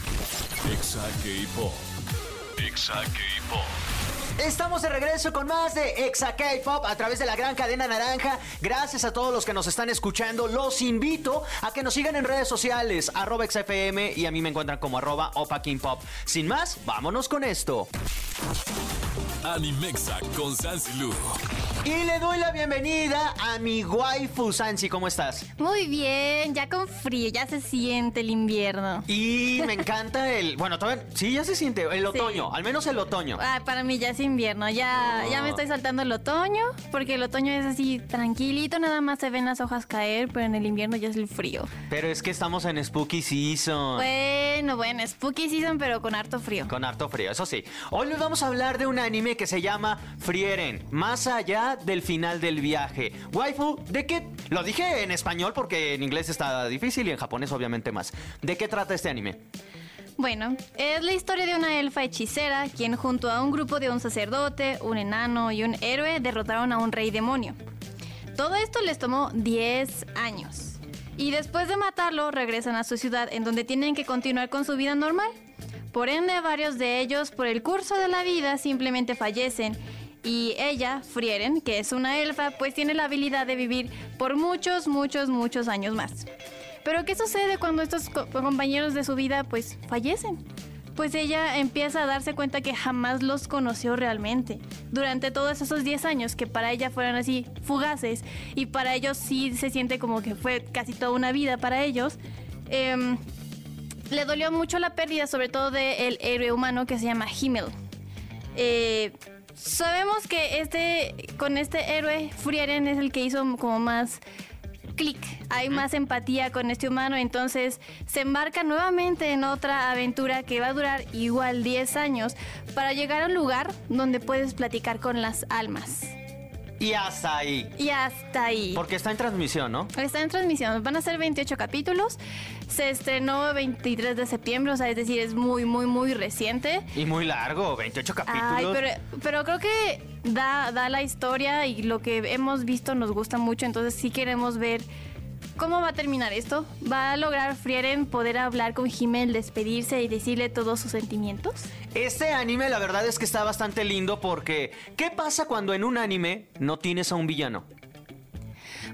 Exa 0.71 1.03
K-Pop. 1.23 1.73
Exa 2.59 2.93
K-Pop. 2.93 3.65
Estamos 4.39 4.83
de 4.83 4.89
regreso 4.91 5.33
con 5.33 5.47
más 5.47 5.75
de 5.75 6.07
Exa 6.07 6.37
K-Pop 6.37 6.85
a 6.85 6.97
través 6.97 7.19
de 7.19 7.25
la 7.25 7.37
gran 7.37 7.55
cadena 7.55 7.87
naranja. 7.87 8.39
Gracias 8.61 9.05
a 9.05 9.13
todos 9.13 9.33
los 9.33 9.47
que 9.47 9.55
nos 9.55 9.67
están 9.67 9.89
escuchando. 9.89 10.49
Los 10.49 10.83
invito 10.83 11.45
a 11.63 11.73
que 11.73 11.83
nos 11.83 11.95
sigan 11.95 12.17
en 12.17 12.25
redes 12.25 12.49
sociales, 12.49 13.11
arroba 13.15 13.47
XFM 13.47 14.13
y 14.15 14.27
a 14.27 14.31
mí 14.31 14.43
me 14.43 14.51
encuentran 14.51 14.79
como 14.79 14.99
arroba 14.99 15.31
Opa 15.35 15.63
King 15.63 15.79
Pop. 15.79 16.03
Sin 16.27 16.49
más, 16.49 16.79
vámonos 16.85 17.29
con 17.29 17.45
esto. 17.45 17.89
Animexa 19.45 20.19
con 20.37 20.55
Sansi 20.57 20.93
Lu. 20.99 21.15
Y 21.85 22.05
le 22.05 22.19
doy 22.19 22.39
la 22.39 22.51
bienvenida 22.51 23.35
a 23.39 23.59
mi 23.59 23.85
waifu 23.85 24.53
Sansi. 24.55 24.89
¿Cómo 24.89 25.07
estás? 25.07 25.45
Muy 25.59 25.87
bien, 25.87 26.55
ya 26.55 26.67
con 26.69 26.89
frío, 26.89 27.29
ya 27.29 27.47
se 27.47 27.61
siente 27.61 28.21
el 28.21 28.31
invierno. 28.31 29.05
Y 29.07 29.61
me 29.67 29.73
encanta 29.75 30.33
el. 30.33 30.57
Bueno, 30.57 30.79
todavía. 30.79 31.05
Sí, 31.15 31.33
ya 31.33 31.45
se 31.45 31.55
siente. 31.55 31.83
El 31.83 32.01
Sí. 32.01 32.07
otoño, 32.07 32.55
al 32.55 32.65
menos 32.65 32.87
el 32.87 32.99
otoño. 32.99 33.37
Ah, 33.39 33.61
para 33.67 33.85
mí 33.85 33.99
ya 33.99 34.09
es 34.11 34.21
invierno, 34.21 34.69
ya, 34.71 35.25
ya 35.31 35.43
me 35.43 35.51
estoy 35.51 35.67
saltando 35.67 36.01
el 36.03 36.11
otoño, 36.13 36.63
porque 36.91 37.17
el 37.17 37.23
otoño 37.23 37.53
es 37.53 37.67
así 37.67 37.99
tranquilito, 37.99 38.79
nada 38.79 39.03
más 39.03 39.19
se 39.19 39.29
ven 39.29 39.45
las 39.45 39.61
hojas 39.61 39.85
caer, 39.85 40.29
pero 40.33 40.47
en 40.47 40.55
el 40.55 40.65
invierno 40.65 40.97
ya 40.97 41.09
es 41.09 41.17
el 41.17 41.29
frío. 41.29 41.69
Pero 41.91 42.09
es 42.09 42.23
que 42.23 42.31
estamos 42.31 42.65
en 42.65 42.83
Spooky 42.83 43.21
Season. 43.21 43.97
Bueno, 43.97 44.77
bueno, 44.79 45.07
spooky 45.07 45.51
season, 45.51 45.77
pero 45.79 46.01
con 46.01 46.15
harto 46.15 46.41
frío. 46.41 46.67
Con 46.69 46.85
harto 46.85 47.09
frío, 47.11 47.31
eso 47.31 47.45
sí. 47.45 47.63
Hoy 47.91 48.07
les 48.09 48.19
vamos 48.19 48.43
a 48.43 48.47
hablar 48.47 48.79
de 48.79 48.87
un 48.87 48.99
anime 48.99 49.37
que 49.37 49.47
se 49.47 49.61
llama 49.61 49.99
Frieren, 50.19 50.83
más 50.91 51.27
allá 51.27 51.74
del 51.77 52.03
final 52.03 52.41
del 52.41 52.61
viaje. 52.61 53.13
Waifu, 53.33 53.79
¿de 53.89 54.07
qué? 54.07 54.27
Lo 54.51 54.63
dije 54.63 55.03
en 55.03 55.11
español 55.11 55.53
porque 55.55 55.95
en 55.95 56.03
inglés 56.03 56.29
está 56.29 56.67
difícil 56.69 57.09
y 57.09 57.11
en 57.11 57.17
japonés 57.17 57.53
obviamente 57.53 57.93
más. 57.93 58.13
¿De 58.43 58.57
qué 58.57 58.69
trata 58.69 58.95
este 58.95 59.09
anime? 59.09 59.39
Bueno, 60.17 60.57
es 60.77 61.03
la 61.03 61.13
historia 61.13 61.45
de 61.45 61.57
una 61.57 61.81
elfa 61.81 62.05
hechicera, 62.05 62.67
quien 62.69 62.95
junto 62.95 63.31
a 63.31 63.43
un 63.43 63.51
grupo 63.51 63.81
de 63.81 63.91
un 63.91 63.99
sacerdote, 63.99 64.79
un 64.81 64.97
enano 64.97 65.51
y 65.51 65.65
un 65.65 65.77
héroe 65.83 66.21
derrotaron 66.21 66.73
a 66.73 66.79
un 66.79 66.93
rey 66.93 67.11
demonio. 67.11 67.55
Todo 68.37 68.55
esto 68.55 68.81
les 68.81 68.99
tomó 68.99 69.31
10 69.35 70.07
años. 70.15 70.75
Y 71.17 71.31
después 71.31 71.69
de 71.69 71.77
matarlo, 71.77 72.31
regresan 72.31 72.77
a 72.77 72.85
su 72.85 72.97
ciudad 72.97 73.29
en 73.33 73.45
donde 73.45 73.65
tienen 73.65 73.95
que 73.95 74.05
continuar 74.05 74.49
con 74.51 74.65
su 74.65 74.77
vida 74.77 74.95
normal. 74.95 75.31
Por 75.93 76.09
ende, 76.09 76.41
varios 76.41 76.79
de 76.79 77.01
ellos, 77.01 77.31
por 77.31 77.47
el 77.47 77.63
curso 77.63 77.97
de 77.97 78.09
la 78.09 78.25
vida, 78.25 78.59
simplemente 78.59 79.15
fallecen. 79.15 79.77
Y 80.25 80.55
ella, 80.59 81.03
Frieren, 81.03 81.61
que 81.61 81.79
es 81.79 81.93
una 81.93 82.19
elfa, 82.19 82.53
pues 82.53 82.73
tiene 82.75 82.95
la 82.95 83.05
habilidad 83.05 83.47
de 83.47 83.57
vivir 83.57 83.91
por 84.19 84.37
muchos, 84.37 84.89
muchos, 84.89 85.29
muchos 85.29 85.69
años 85.69 85.95
más. 85.95 86.27
Pero 86.83 87.05
¿qué 87.05 87.15
sucede 87.15 87.59
cuando 87.59 87.83
estos 87.83 88.09
co- 88.09 88.27
compañeros 88.27 88.95
de 88.95 89.05
su 89.05 89.15
vida 89.15 89.45
pues 89.45 89.79
fallecen? 89.89 90.39
Pues 90.97 91.15
ella 91.15 91.59
empieza 91.59 92.03
a 92.03 92.07
darse 92.07 92.35
cuenta 92.35 92.61
que 92.61 92.75
jamás 92.75 93.23
los 93.23 93.49
conoció 93.49 93.97
realmente. 93.97 94.61
Durante 94.93 95.31
todos 95.31 95.61
esos 95.61 95.83
10 95.85 96.05
años 96.05 96.37
que 96.37 96.47
para 96.47 96.71
ella 96.73 96.89
fueron 96.91 97.17
así 97.17 97.47
fugaces 97.63 98.23
y 98.55 98.67
para 98.67 98.95
ellos 98.95 99.17
sí 99.19 99.55
se 99.57 99.71
siente 99.71 99.99
como 99.99 100.23
que 100.23 100.35
fue 100.37 100.65
casi 100.73 100.93
toda 100.93 101.11
una 101.13 101.33
vida 101.33 101.57
para 101.59 101.83
ellos, 101.85 102.19
em, 102.71 103.19
le 104.11 104.25
dolió 104.25 104.53
mucho 104.53 104.79
la 104.79 104.95
pérdida 104.95 105.27
sobre 105.27 105.49
todo 105.49 105.71
del 105.71 106.17
héroe 106.21 106.53
humano 106.53 106.87
que 106.87 106.99
se 106.99 107.07
llama 107.07 107.27
Himmel. 107.29 107.65
Eh, 108.57 109.13
sabemos 109.55 110.27
que 110.29 110.61
este 110.61 111.15
con 111.37 111.59
este 111.59 111.97
héroe 111.97 112.31
Frieren 112.37 112.89
es 112.89 112.99
el 112.99 113.13
que 113.13 113.25
hizo 113.25 113.43
como 113.57 113.79
más 113.79 114.21
clic, 114.97 115.19
hay 115.51 115.69
más 115.71 115.95
empatía 115.95 116.53
con 116.53 116.71
este 116.71 116.89
humano, 116.89 117.17
entonces 117.17 117.81
se 118.07 118.21
embarca 118.21 118.63
nuevamente 118.63 119.33
en 119.33 119.45
otra 119.45 119.91
aventura 119.91 120.43
que 120.43 120.61
va 120.61 120.69
a 120.69 120.73
durar 120.73 121.05
igual 121.13 121.65
10 121.65 121.97
años 121.97 122.37
para 122.75 122.93
llegar 122.93 123.23
a 123.23 123.27
un 123.27 123.35
lugar 123.35 123.73
donde 123.89 124.21
puedes 124.21 124.55
platicar 124.55 125.01
con 125.01 125.21
las 125.21 125.47
almas. 125.49 126.07
Y 126.85 126.93
hasta 126.93 127.39
ahí. 127.39 127.69
Y 127.79 127.89
hasta 127.89 128.45
ahí. 128.45 128.73
Porque 128.75 128.97
está 128.97 129.11
en 129.11 129.17
transmisión, 129.17 129.73
¿no? 129.73 129.89
Está 129.97 130.21
en 130.21 130.29
transmisión. 130.29 130.83
Van 130.83 130.97
a 130.97 131.01
ser 131.03 131.17
28 131.19 131.57
capítulos. 131.57 132.19
Se 132.69 132.91
estrenó 132.91 133.49
el 133.49 133.55
23 133.55 134.17
de 134.17 134.27
septiembre, 134.27 134.73
o 134.73 134.77
sea, 134.77 134.89
es 134.91 134.97
decir, 134.97 135.19
es 135.21 135.35
muy, 135.35 135.65
muy, 135.65 135.87
muy 135.87 136.13
reciente. 136.13 136.83
Y 136.95 137.07
muy 137.07 137.25
largo, 137.25 137.75
28 137.77 138.15
capítulos. 138.15 138.53
Ay, 138.55 138.67
pero, 138.73 138.89
pero 139.23 139.45
creo 139.45 139.59
que 139.59 140.03
da, 140.25 140.73
da 140.73 140.89
la 140.91 141.03
historia 141.03 141.67
y 141.67 141.83
lo 141.83 142.01
que 142.01 142.19
hemos 142.33 142.65
visto 142.65 142.95
nos 142.95 143.13
gusta 143.13 143.39
mucho, 143.39 143.65
entonces 143.65 143.95
sí 143.95 144.11
queremos 144.11 144.59
ver 144.59 144.83
¿Cómo 145.57 145.81
va 145.81 145.89
a 145.89 145.93
terminar 145.93 146.33
esto? 146.33 146.67
¿Va 146.91 147.13
a 147.13 147.17
lograr 147.17 147.55
Frieren 147.55 148.07
poder 148.07 148.39
hablar 148.39 148.75
con 148.75 148.91
Himmel, 148.91 149.33
despedirse 149.33 150.03
y 150.03 150.09
decirle 150.09 150.49
todos 150.49 150.81
sus 150.81 150.91
sentimientos? 150.91 151.55
Este 151.95 152.33
anime 152.33 152.69
la 152.69 152.81
verdad 152.81 153.07
es 153.07 153.21
que 153.21 153.25
está 153.25 153.45
bastante 153.45 153.85
lindo 153.85 154.21
porque 154.21 154.73
¿qué 154.97 155.13
pasa 155.13 155.47
cuando 155.47 155.73
en 155.73 155.85
un 155.85 155.97
anime 155.97 156.49
no 156.59 156.77
tienes 156.79 157.13
a 157.13 157.15
un 157.15 157.29
villano? 157.29 157.63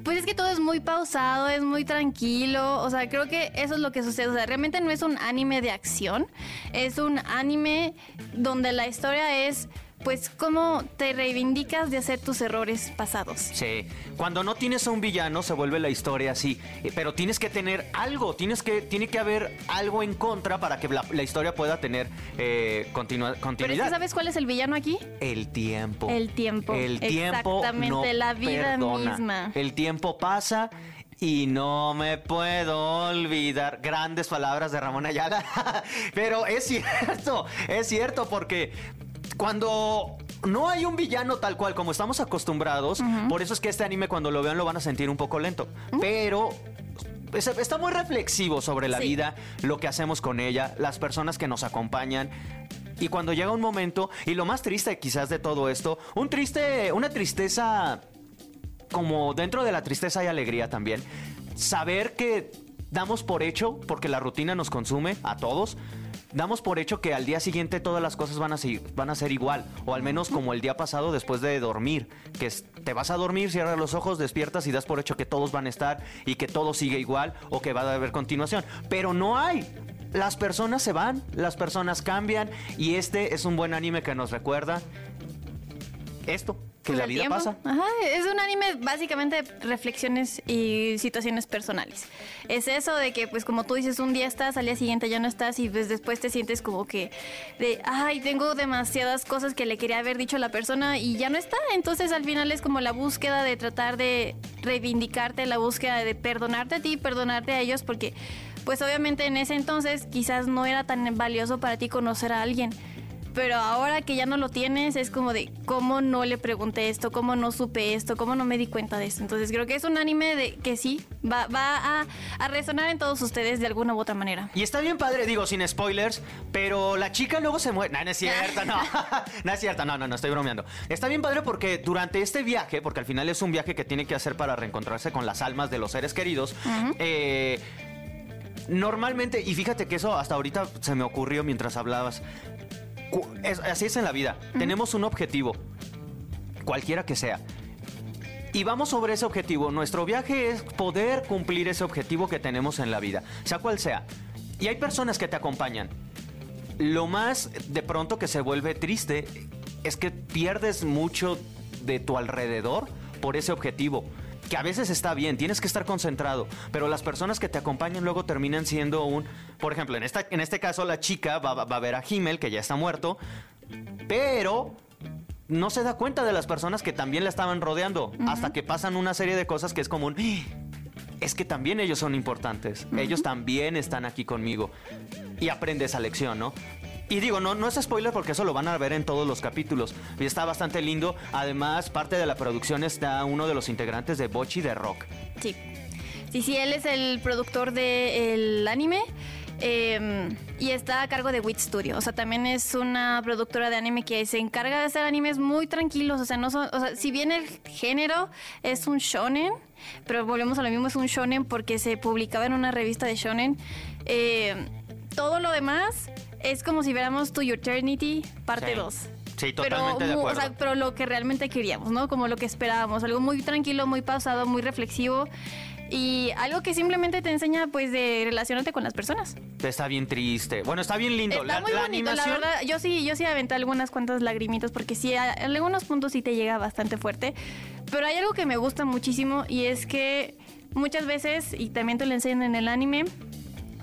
Pues 0.04 0.18
es 0.18 0.26
que 0.26 0.34
todo 0.34 0.48
es 0.48 0.60
muy 0.60 0.80
pausado, 0.80 1.48
es 1.48 1.62
muy 1.62 1.84
tranquilo, 1.84 2.80
o 2.82 2.90
sea, 2.90 3.08
creo 3.08 3.26
que 3.26 3.52
eso 3.54 3.74
es 3.74 3.80
lo 3.80 3.90
que 3.92 4.02
sucede, 4.02 4.28
o 4.28 4.34
sea, 4.34 4.46
realmente 4.46 4.80
no 4.80 4.90
es 4.90 5.02
un 5.02 5.18
anime 5.18 5.60
de 5.60 5.70
acción, 5.70 6.26
es 6.72 6.98
un 6.98 7.18
anime 7.18 7.94
donde 8.32 8.72
la 8.72 8.86
historia 8.86 9.46
es 9.46 9.68
pues 10.04 10.30
cómo 10.30 10.82
te 10.96 11.12
reivindicas 11.12 11.90
de 11.90 11.98
hacer 11.98 12.18
tus 12.18 12.40
errores 12.40 12.92
pasados. 12.96 13.38
Sí, 13.38 13.86
cuando 14.16 14.42
no 14.42 14.54
tienes 14.54 14.86
a 14.86 14.90
un 14.90 15.00
villano 15.00 15.42
se 15.42 15.52
vuelve 15.52 15.78
la 15.78 15.88
historia 15.88 16.32
así, 16.32 16.60
eh, 16.82 16.90
pero 16.94 17.14
tienes 17.14 17.38
que 17.38 17.50
tener 17.50 17.86
algo, 17.92 18.34
tienes 18.34 18.62
que, 18.62 18.80
tiene 18.82 19.08
que 19.08 19.18
haber 19.18 19.56
algo 19.68 20.02
en 20.02 20.14
contra 20.14 20.58
para 20.58 20.78
que 20.78 20.88
la, 20.88 21.22
historia 21.22 21.54
pueda 21.54 21.80
tener 21.80 22.08
eh, 22.38 22.88
continuidad. 22.92 23.36
Pero 23.58 23.72
es 23.74 23.80
que 23.80 23.90
¿sabes 23.90 24.14
cuál 24.14 24.28
es 24.28 24.36
el 24.36 24.46
villano 24.46 24.74
aquí? 24.74 24.98
El 25.20 25.48
tiempo. 25.48 26.08
El 26.08 26.30
tiempo. 26.30 26.74
El 26.74 27.00
tiempo. 27.00 27.58
Exactamente, 27.58 28.14
la 28.14 28.34
vida 28.34 28.76
misma. 28.78 29.52
El 29.54 29.74
tiempo 29.74 30.18
pasa 30.18 30.70
y 31.20 31.46
no 31.46 31.94
me 31.94 32.18
puedo 32.18 33.10
olvidar. 33.10 33.80
Grandes 33.82 34.28
palabras 34.28 34.72
de 34.72 34.80
Ramón 34.80 35.06
Ayala. 35.06 35.44
Pero 36.14 36.46
es 36.46 36.64
cierto, 36.64 37.46
es 37.68 37.86
cierto, 37.86 38.28
porque 38.28 38.72
cuando 39.40 40.18
no 40.46 40.68
hay 40.68 40.84
un 40.84 40.96
villano 40.96 41.38
tal 41.38 41.56
cual 41.56 41.74
como 41.74 41.92
estamos 41.92 42.20
acostumbrados, 42.20 43.02
por 43.30 43.40
eso 43.40 43.54
es 43.54 43.60
que 43.60 43.70
este 43.70 43.82
anime 43.84 44.06
cuando 44.06 44.30
lo 44.30 44.42
vean 44.42 44.58
lo 44.58 44.66
van 44.66 44.76
a 44.76 44.80
sentir 44.80 45.08
un 45.08 45.16
poco 45.16 45.38
lento. 45.38 45.66
Pero 45.98 46.50
está 47.32 47.78
muy 47.78 47.90
reflexivo 47.90 48.60
sobre 48.60 48.86
la 48.86 48.98
vida, 48.98 49.34
lo 49.62 49.78
que 49.78 49.88
hacemos 49.88 50.20
con 50.20 50.40
ella, 50.40 50.74
las 50.78 50.98
personas 50.98 51.38
que 51.38 51.48
nos 51.48 51.64
acompañan. 51.64 52.28
Y 53.00 53.08
cuando 53.08 53.32
llega 53.32 53.50
un 53.50 53.62
momento, 53.62 54.10
y 54.26 54.34
lo 54.34 54.44
más 54.44 54.60
triste 54.60 54.98
quizás 54.98 55.30
de 55.30 55.38
todo 55.38 55.70
esto, 55.70 55.98
un 56.14 56.28
triste, 56.28 56.92
una 56.92 57.08
tristeza 57.08 58.02
como 58.92 59.32
dentro 59.32 59.64
de 59.64 59.72
la 59.72 59.82
tristeza 59.82 60.20
hay 60.20 60.26
alegría 60.26 60.68
también. 60.68 61.02
Saber 61.54 62.14
que 62.14 62.52
damos 62.90 63.22
por 63.22 63.42
hecho, 63.42 63.80
porque 63.80 64.10
la 64.10 64.20
rutina 64.20 64.54
nos 64.54 64.68
consume 64.68 65.16
a 65.22 65.38
todos, 65.38 65.78
damos 66.32 66.62
por 66.62 66.78
hecho 66.78 67.00
que 67.00 67.14
al 67.14 67.26
día 67.26 67.40
siguiente 67.40 67.80
todas 67.80 68.02
las 68.02 68.16
cosas 68.16 68.38
van 68.38 68.52
a, 68.52 69.14
ser, 69.14 69.32
igual, 69.32 69.64
o 69.86 69.94
al 69.94 70.02
menos 70.02 70.28
como 70.28 70.52
el 70.52 70.60
día 70.60 70.76
pasado 70.76 71.12
después 71.12 71.40
de 71.40 71.58
dormir, 71.60 72.08
que 72.38 72.50
te 72.50 72.92
vas 72.92 73.10
a 73.10 73.16
dormir, 73.16 73.50
cierras 73.50 73.78
los 73.78 73.94
ojos, 73.94 74.18
despiertas 74.18 74.66
y 74.66 74.72
das 74.72 74.86
por 74.86 75.00
hecho 75.00 75.16
que 75.16 75.26
todos 75.26 75.52
van 75.52 75.66
a 75.66 75.68
estar 75.68 76.02
y 76.26 76.36
que 76.36 76.46
todo 76.46 76.74
sigue 76.74 76.98
igual 76.98 77.34
o 77.50 77.60
que 77.60 77.72
va 77.72 77.82
a 77.82 77.94
haber 77.94 78.12
continuación. 78.12 78.64
Pero 78.88 79.12
no 79.12 79.38
hay. 79.38 79.66
Las 80.12 80.36
personas 80.36 80.82
se 80.82 80.92
van, 80.92 81.22
las 81.34 81.56
personas 81.56 82.02
cambian 82.02 82.50
y 82.76 82.96
este 82.96 83.34
es 83.34 83.44
un 83.44 83.56
buen 83.56 83.74
anime 83.74 84.02
que 84.02 84.14
nos 84.16 84.32
recuerda 84.32 84.82
esto, 86.26 86.56
que 86.82 86.94
la 86.94 87.06
vida 87.06 87.28
pasa. 87.28 87.56
Ajá, 87.64 87.84
es 88.06 88.26
un 88.26 88.40
anime 88.40 88.74
básicamente 88.78 89.42
de 89.42 89.66
reflexiones 89.66 90.42
y 90.46 90.96
situaciones 90.98 91.46
personales. 91.46 92.06
Es 92.48 92.68
eso 92.68 92.96
de 92.96 93.12
que, 93.12 93.28
pues 93.28 93.44
como 93.44 93.64
tú 93.64 93.74
dices, 93.74 93.98
un 93.98 94.12
día 94.12 94.26
estás, 94.26 94.56
al 94.56 94.64
día 94.64 94.76
siguiente 94.76 95.08
ya 95.08 95.18
no 95.18 95.28
estás 95.28 95.58
y 95.58 95.68
pues 95.68 95.88
después 95.88 96.20
te 96.20 96.30
sientes 96.30 96.62
como 96.62 96.86
que 96.86 97.10
de, 97.58 97.80
ay, 97.84 98.20
tengo 98.20 98.54
demasiadas 98.54 99.24
cosas 99.24 99.54
que 99.54 99.66
le 99.66 99.76
quería 99.76 99.98
haber 99.98 100.16
dicho 100.16 100.36
a 100.36 100.38
la 100.38 100.50
persona 100.50 100.98
y 100.98 101.16
ya 101.16 101.28
no 101.28 101.36
está. 101.36 101.58
Entonces 101.74 102.12
al 102.12 102.24
final 102.24 102.50
es 102.50 102.62
como 102.62 102.80
la 102.80 102.92
búsqueda 102.92 103.42
de 103.42 103.56
tratar 103.56 103.96
de 103.96 104.34
reivindicarte, 104.62 105.44
la 105.46 105.58
búsqueda 105.58 105.98
de 105.98 106.14
perdonarte 106.14 106.76
a 106.76 106.80
ti, 106.80 106.96
perdonarte 106.96 107.52
a 107.52 107.60
ellos, 107.60 107.82
porque 107.82 108.14
pues 108.64 108.80
obviamente 108.82 109.26
en 109.26 109.36
ese 109.36 109.54
entonces 109.54 110.06
quizás 110.06 110.46
no 110.46 110.64
era 110.66 110.84
tan 110.84 111.16
valioso 111.16 111.58
para 111.58 111.76
ti 111.76 111.88
conocer 111.88 112.32
a 112.32 112.42
alguien 112.42 112.70
pero 113.34 113.56
ahora 113.56 114.02
que 114.02 114.16
ya 114.16 114.26
no 114.26 114.36
lo 114.36 114.48
tienes 114.48 114.96
es 114.96 115.10
como 115.10 115.32
de 115.32 115.52
cómo 115.66 116.00
no 116.00 116.24
le 116.24 116.38
pregunté 116.38 116.88
esto, 116.88 117.10
cómo 117.10 117.36
no 117.36 117.52
supe 117.52 117.94
esto, 117.94 118.16
cómo 118.16 118.34
no 118.34 118.44
me 118.44 118.58
di 118.58 118.66
cuenta 118.66 118.98
de 118.98 119.06
esto. 119.06 119.22
Entonces 119.22 119.50
creo 119.50 119.66
que 119.66 119.74
es 119.74 119.84
un 119.84 119.98
anime 119.98 120.36
de 120.36 120.56
que 120.56 120.76
sí, 120.76 121.04
va, 121.24 121.46
va 121.46 122.06
a, 122.38 122.48
resonar 122.48 122.90
en 122.90 122.98
todos 122.98 123.22
ustedes 123.22 123.60
de 123.60 123.66
alguna 123.66 123.94
u 123.94 124.00
otra 124.00 124.14
manera. 124.14 124.50
Y 124.54 124.62
está 124.62 124.80
bien 124.80 124.98
padre, 124.98 125.26
digo, 125.26 125.46
sin 125.46 125.66
spoilers, 125.66 126.22
pero 126.52 126.96
la 126.96 127.12
chica 127.12 127.40
luego 127.40 127.58
se 127.58 127.72
muere. 127.72 127.92
No, 127.92 128.04
no 128.04 128.10
es 128.10 128.16
cierto, 128.16 128.64
no. 128.64 128.78
no 129.44 129.52
es 129.52 129.60
cierto, 129.60 129.84
no, 129.84 129.98
no, 129.98 130.08
no, 130.08 130.14
estoy 130.14 130.30
bromeando. 130.30 130.64
Está 130.88 131.08
bien 131.08 131.22
padre 131.22 131.42
porque 131.42 131.78
durante 131.78 132.20
este 132.22 132.42
viaje, 132.42 132.82
porque 132.82 133.00
al 133.00 133.06
final 133.06 133.28
es 133.28 133.42
un 133.42 133.52
viaje 133.52 133.74
que 133.74 133.84
tiene 133.84 134.06
que 134.06 134.14
hacer 134.14 134.36
para 134.36 134.56
reencontrarse 134.56 135.12
con 135.12 135.26
las 135.26 135.42
almas 135.42 135.70
de 135.70 135.78
los 135.78 135.92
seres 135.92 136.14
queridos, 136.14 136.54
eh, 136.98 137.60
normalmente, 138.68 139.40
y 139.40 139.54
fíjate 139.54 139.86
que 139.86 139.96
eso 139.96 140.16
hasta 140.16 140.34
ahorita 140.34 140.68
se 140.80 140.94
me 140.94 141.04
ocurrió 141.04 141.44
mientras 141.44 141.76
hablabas, 141.76 142.22
así 143.64 143.86
es 143.86 143.96
en 143.96 144.04
la 144.04 144.12
vida. 144.12 144.38
Tenemos 144.58 144.94
un 144.94 145.04
objetivo, 145.04 145.54
cualquiera 146.64 147.04
que 147.04 147.16
sea. 147.16 147.40
Y 148.52 148.64
vamos 148.64 148.88
sobre 148.88 149.12
ese 149.12 149.24
objetivo. 149.24 149.70
Nuestro 149.70 150.04
viaje 150.04 150.50
es 150.50 150.62
poder 150.62 151.22
cumplir 151.22 151.68
ese 151.68 151.84
objetivo 151.84 152.28
que 152.28 152.38
tenemos 152.38 152.78
en 152.78 152.90
la 152.90 152.98
vida, 152.98 153.22
sea 153.44 153.58
cual 153.58 153.78
sea. 153.78 154.04
Y 154.58 154.68
hay 154.68 154.76
personas 154.76 155.18
que 155.18 155.28
te 155.28 155.36
acompañan. 155.36 155.88
Lo 156.78 157.06
más 157.06 157.50
de 157.68 157.82
pronto 157.82 158.18
que 158.18 158.26
se 158.26 158.40
vuelve 158.40 158.74
triste 158.74 159.26
es 159.84 159.96
que 159.96 160.10
pierdes 160.10 160.84
mucho 160.84 161.38
de 161.84 162.00
tu 162.00 162.18
alrededor 162.18 162.88
por 163.20 163.36
ese 163.36 163.52
objetivo 163.52 164.04
que 164.50 164.56
a 164.58 164.62
veces 164.62 164.90
está 164.90 165.14
bien, 165.14 165.38
tienes 165.38 165.60
que 165.60 165.68
estar 165.68 165.86
concentrado, 165.86 166.48
pero 166.72 166.88
las 166.88 167.02
personas 167.02 167.38
que 167.38 167.48
te 167.48 167.56
acompañan 167.56 168.04
luego 168.04 168.26
terminan 168.26 168.66
siendo 168.66 169.04
un, 169.04 169.24
por 169.58 169.72
ejemplo, 169.72 169.96
en, 169.96 170.02
esta, 170.02 170.26
en 170.28 170.40
este 170.40 170.58
caso 170.60 170.84
la 170.84 171.00
chica 171.00 171.38
va, 171.38 171.64
va 171.64 171.76
a 171.76 171.80
ver 171.80 171.94
a 171.94 172.02
Himmel, 172.06 172.40
que 172.40 172.50
ya 172.50 172.60
está 172.60 172.74
muerto, 172.74 173.16
pero 174.08 174.74
no 175.46 175.70
se 175.70 175.84
da 175.84 175.94
cuenta 175.94 176.24
de 176.24 176.32
las 176.32 176.48
personas 176.48 176.82
que 176.82 176.92
también 176.92 177.22
la 177.22 177.30
estaban 177.30 177.60
rodeando, 177.60 178.12
hasta 178.26 178.52
que 178.52 178.64
pasan 178.64 178.96
una 178.96 179.14
serie 179.14 179.36
de 179.36 179.46
cosas 179.46 179.72
que 179.72 179.80
es 179.80 179.88
como 179.88 180.08
un... 180.08 180.16
Es 181.20 181.34
que 181.34 181.44
también 181.44 181.78
ellos 181.78 181.98
son 181.98 182.14
importantes, 182.14 182.88
ellos 182.96 183.22
también 183.22 183.76
están 183.76 184.04
aquí 184.04 184.24
conmigo. 184.24 184.70
Y 185.38 185.50
aprende 185.50 185.84
esa 185.84 186.00
lección, 186.00 186.38
¿no? 186.38 186.52
Y 187.10 187.18
digo, 187.18 187.40
no, 187.40 187.56
no 187.56 187.66
es 187.66 187.74
spoiler 187.74 188.12
porque 188.12 188.32
eso 188.32 188.44
lo 188.44 188.54
van 188.54 188.68
a 188.68 188.78
ver 188.78 188.92
en 188.92 189.04
todos 189.04 189.26
los 189.26 189.40
capítulos. 189.40 189.94
Y 190.18 190.24
está 190.24 190.44
bastante 190.44 190.80
lindo. 190.80 191.16
Además, 191.32 191.90
parte 191.90 192.16
de 192.16 192.24
la 192.24 192.36
producción 192.36 192.84
está 192.84 193.24
uno 193.24 193.48
de 193.48 193.54
los 193.54 193.68
integrantes 193.68 194.16
de 194.16 194.28
Bochi 194.28 194.60
de 194.60 194.74
Rock. 194.74 195.06
Sí. 195.40 195.56
Sí, 196.30 196.42
sí, 196.42 196.56
él 196.56 196.72
es 196.72 196.86
el 196.86 197.18
productor 197.20 197.72
del 197.72 198.66
anime. 198.68 199.02
Em, 199.60 200.36
y 200.60 200.70
está 200.70 201.02
a 201.02 201.08
cargo 201.08 201.32
de 201.32 201.40
Wit 201.40 201.58
Studio. 201.58 201.98
O 201.98 202.00
sea, 202.00 202.12
también 202.12 202.46
es 202.46 202.76
una 202.76 203.20
productora 203.24 203.70
de 203.70 203.76
anime 203.76 204.04
que 204.04 204.24
se 204.24 204.38
encarga 204.38 204.78
de 204.78 204.84
hacer 204.84 205.04
animes 205.04 205.38
muy 205.38 205.66
tranquilos. 205.66 206.20
O 206.20 206.24
sea, 206.24 206.36
no 206.36 206.48
son, 206.52 206.68
o 206.72 206.78
sea, 206.78 206.94
si 206.94 207.10
bien 207.10 207.32
el 207.32 207.48
género 207.68 208.30
es 208.62 208.86
un 208.86 208.98
shonen, 208.98 209.52
pero 210.06 210.24
volvemos 210.24 210.60
a 210.60 210.62
lo 210.62 210.70
mismo, 210.70 210.86
es 210.86 210.94
un 210.94 211.06
shonen 211.06 211.44
porque 211.44 211.80
se 211.80 211.96
publicaba 211.96 212.46
en 212.46 212.52
una 212.52 212.70
revista 212.70 213.06
de 213.06 213.16
shonen. 213.16 213.58
Eh, 214.06 214.54
todo 215.16 215.40
lo 215.40 215.50
demás 215.50 216.08
es 216.42 216.62
como 216.62 216.82
si 216.82 216.92
viéramos 216.92 217.32
To 217.32 217.42
Eternity, 217.42 218.22
parte 218.44 218.74
2. 218.74 218.94
Sí. 219.36 219.52
totalmente 219.52 219.98
pero, 219.98 220.06
de 220.06 220.12
acuerdo. 220.12 220.38
O 220.38 220.42
sea, 220.42 220.52
pero 220.56 220.74
lo 220.74 220.94
que 220.94 221.06
realmente 221.06 221.48
queríamos, 221.48 221.90
¿no? 221.90 222.08
Como 222.08 222.28
lo 222.28 222.36
que 222.36 222.46
esperábamos. 222.46 223.04
Algo 223.04 223.20
muy 223.20 223.42
tranquilo, 223.42 223.86
muy 223.86 224.02
pausado, 224.02 224.46
muy 224.46 224.62
reflexivo. 224.62 225.26
Y 225.90 226.30
algo 226.36 226.62
que 226.62 226.72
simplemente 226.72 227.20
te 227.20 227.30
enseña, 227.30 227.66
pues, 227.66 227.90
de 227.90 228.22
relacionarte 228.24 228.72
con 228.72 228.84
las 228.84 228.92
personas. 228.92 229.36
Está 229.62 229.88
bien 229.88 230.06
triste. 230.06 230.62
Bueno, 230.62 230.82
está 230.82 230.96
bien 230.96 231.16
lindo. 231.16 231.42
Está 231.42 231.60
muy 231.60 231.72
bonito, 231.72 232.14
la 232.14 232.26
verdad. 232.26 232.60
Yo 232.64 232.78
sí, 232.78 233.04
yo 233.04 233.16
sí 233.16 233.24
aventé 233.24 233.54
algunas 233.54 233.90
cuantas 233.90 234.22
lagrimitas 234.22 234.70
porque 234.70 234.94
sí, 234.94 235.14
en 235.14 235.56
algunos 235.56 235.84
puntos 235.84 236.12
sí 236.12 236.22
te 236.22 236.36
llega 236.36 236.58
bastante 236.58 236.96
fuerte. 236.96 237.34
Pero 237.90 238.06
hay 238.06 238.16
algo 238.16 238.32
que 238.34 238.46
me 238.46 238.56
gusta 238.56 238.84
muchísimo 238.84 239.44
y 239.48 239.64
es 239.64 239.86
que 239.86 240.38
muchas 240.74 241.06
veces, 241.06 241.54
y 241.58 241.70
también 241.70 241.98
te 241.98 242.06
lo 242.06 242.14
enseñan 242.14 242.42
en 242.42 242.54
el 242.54 242.68
anime, 242.68 243.04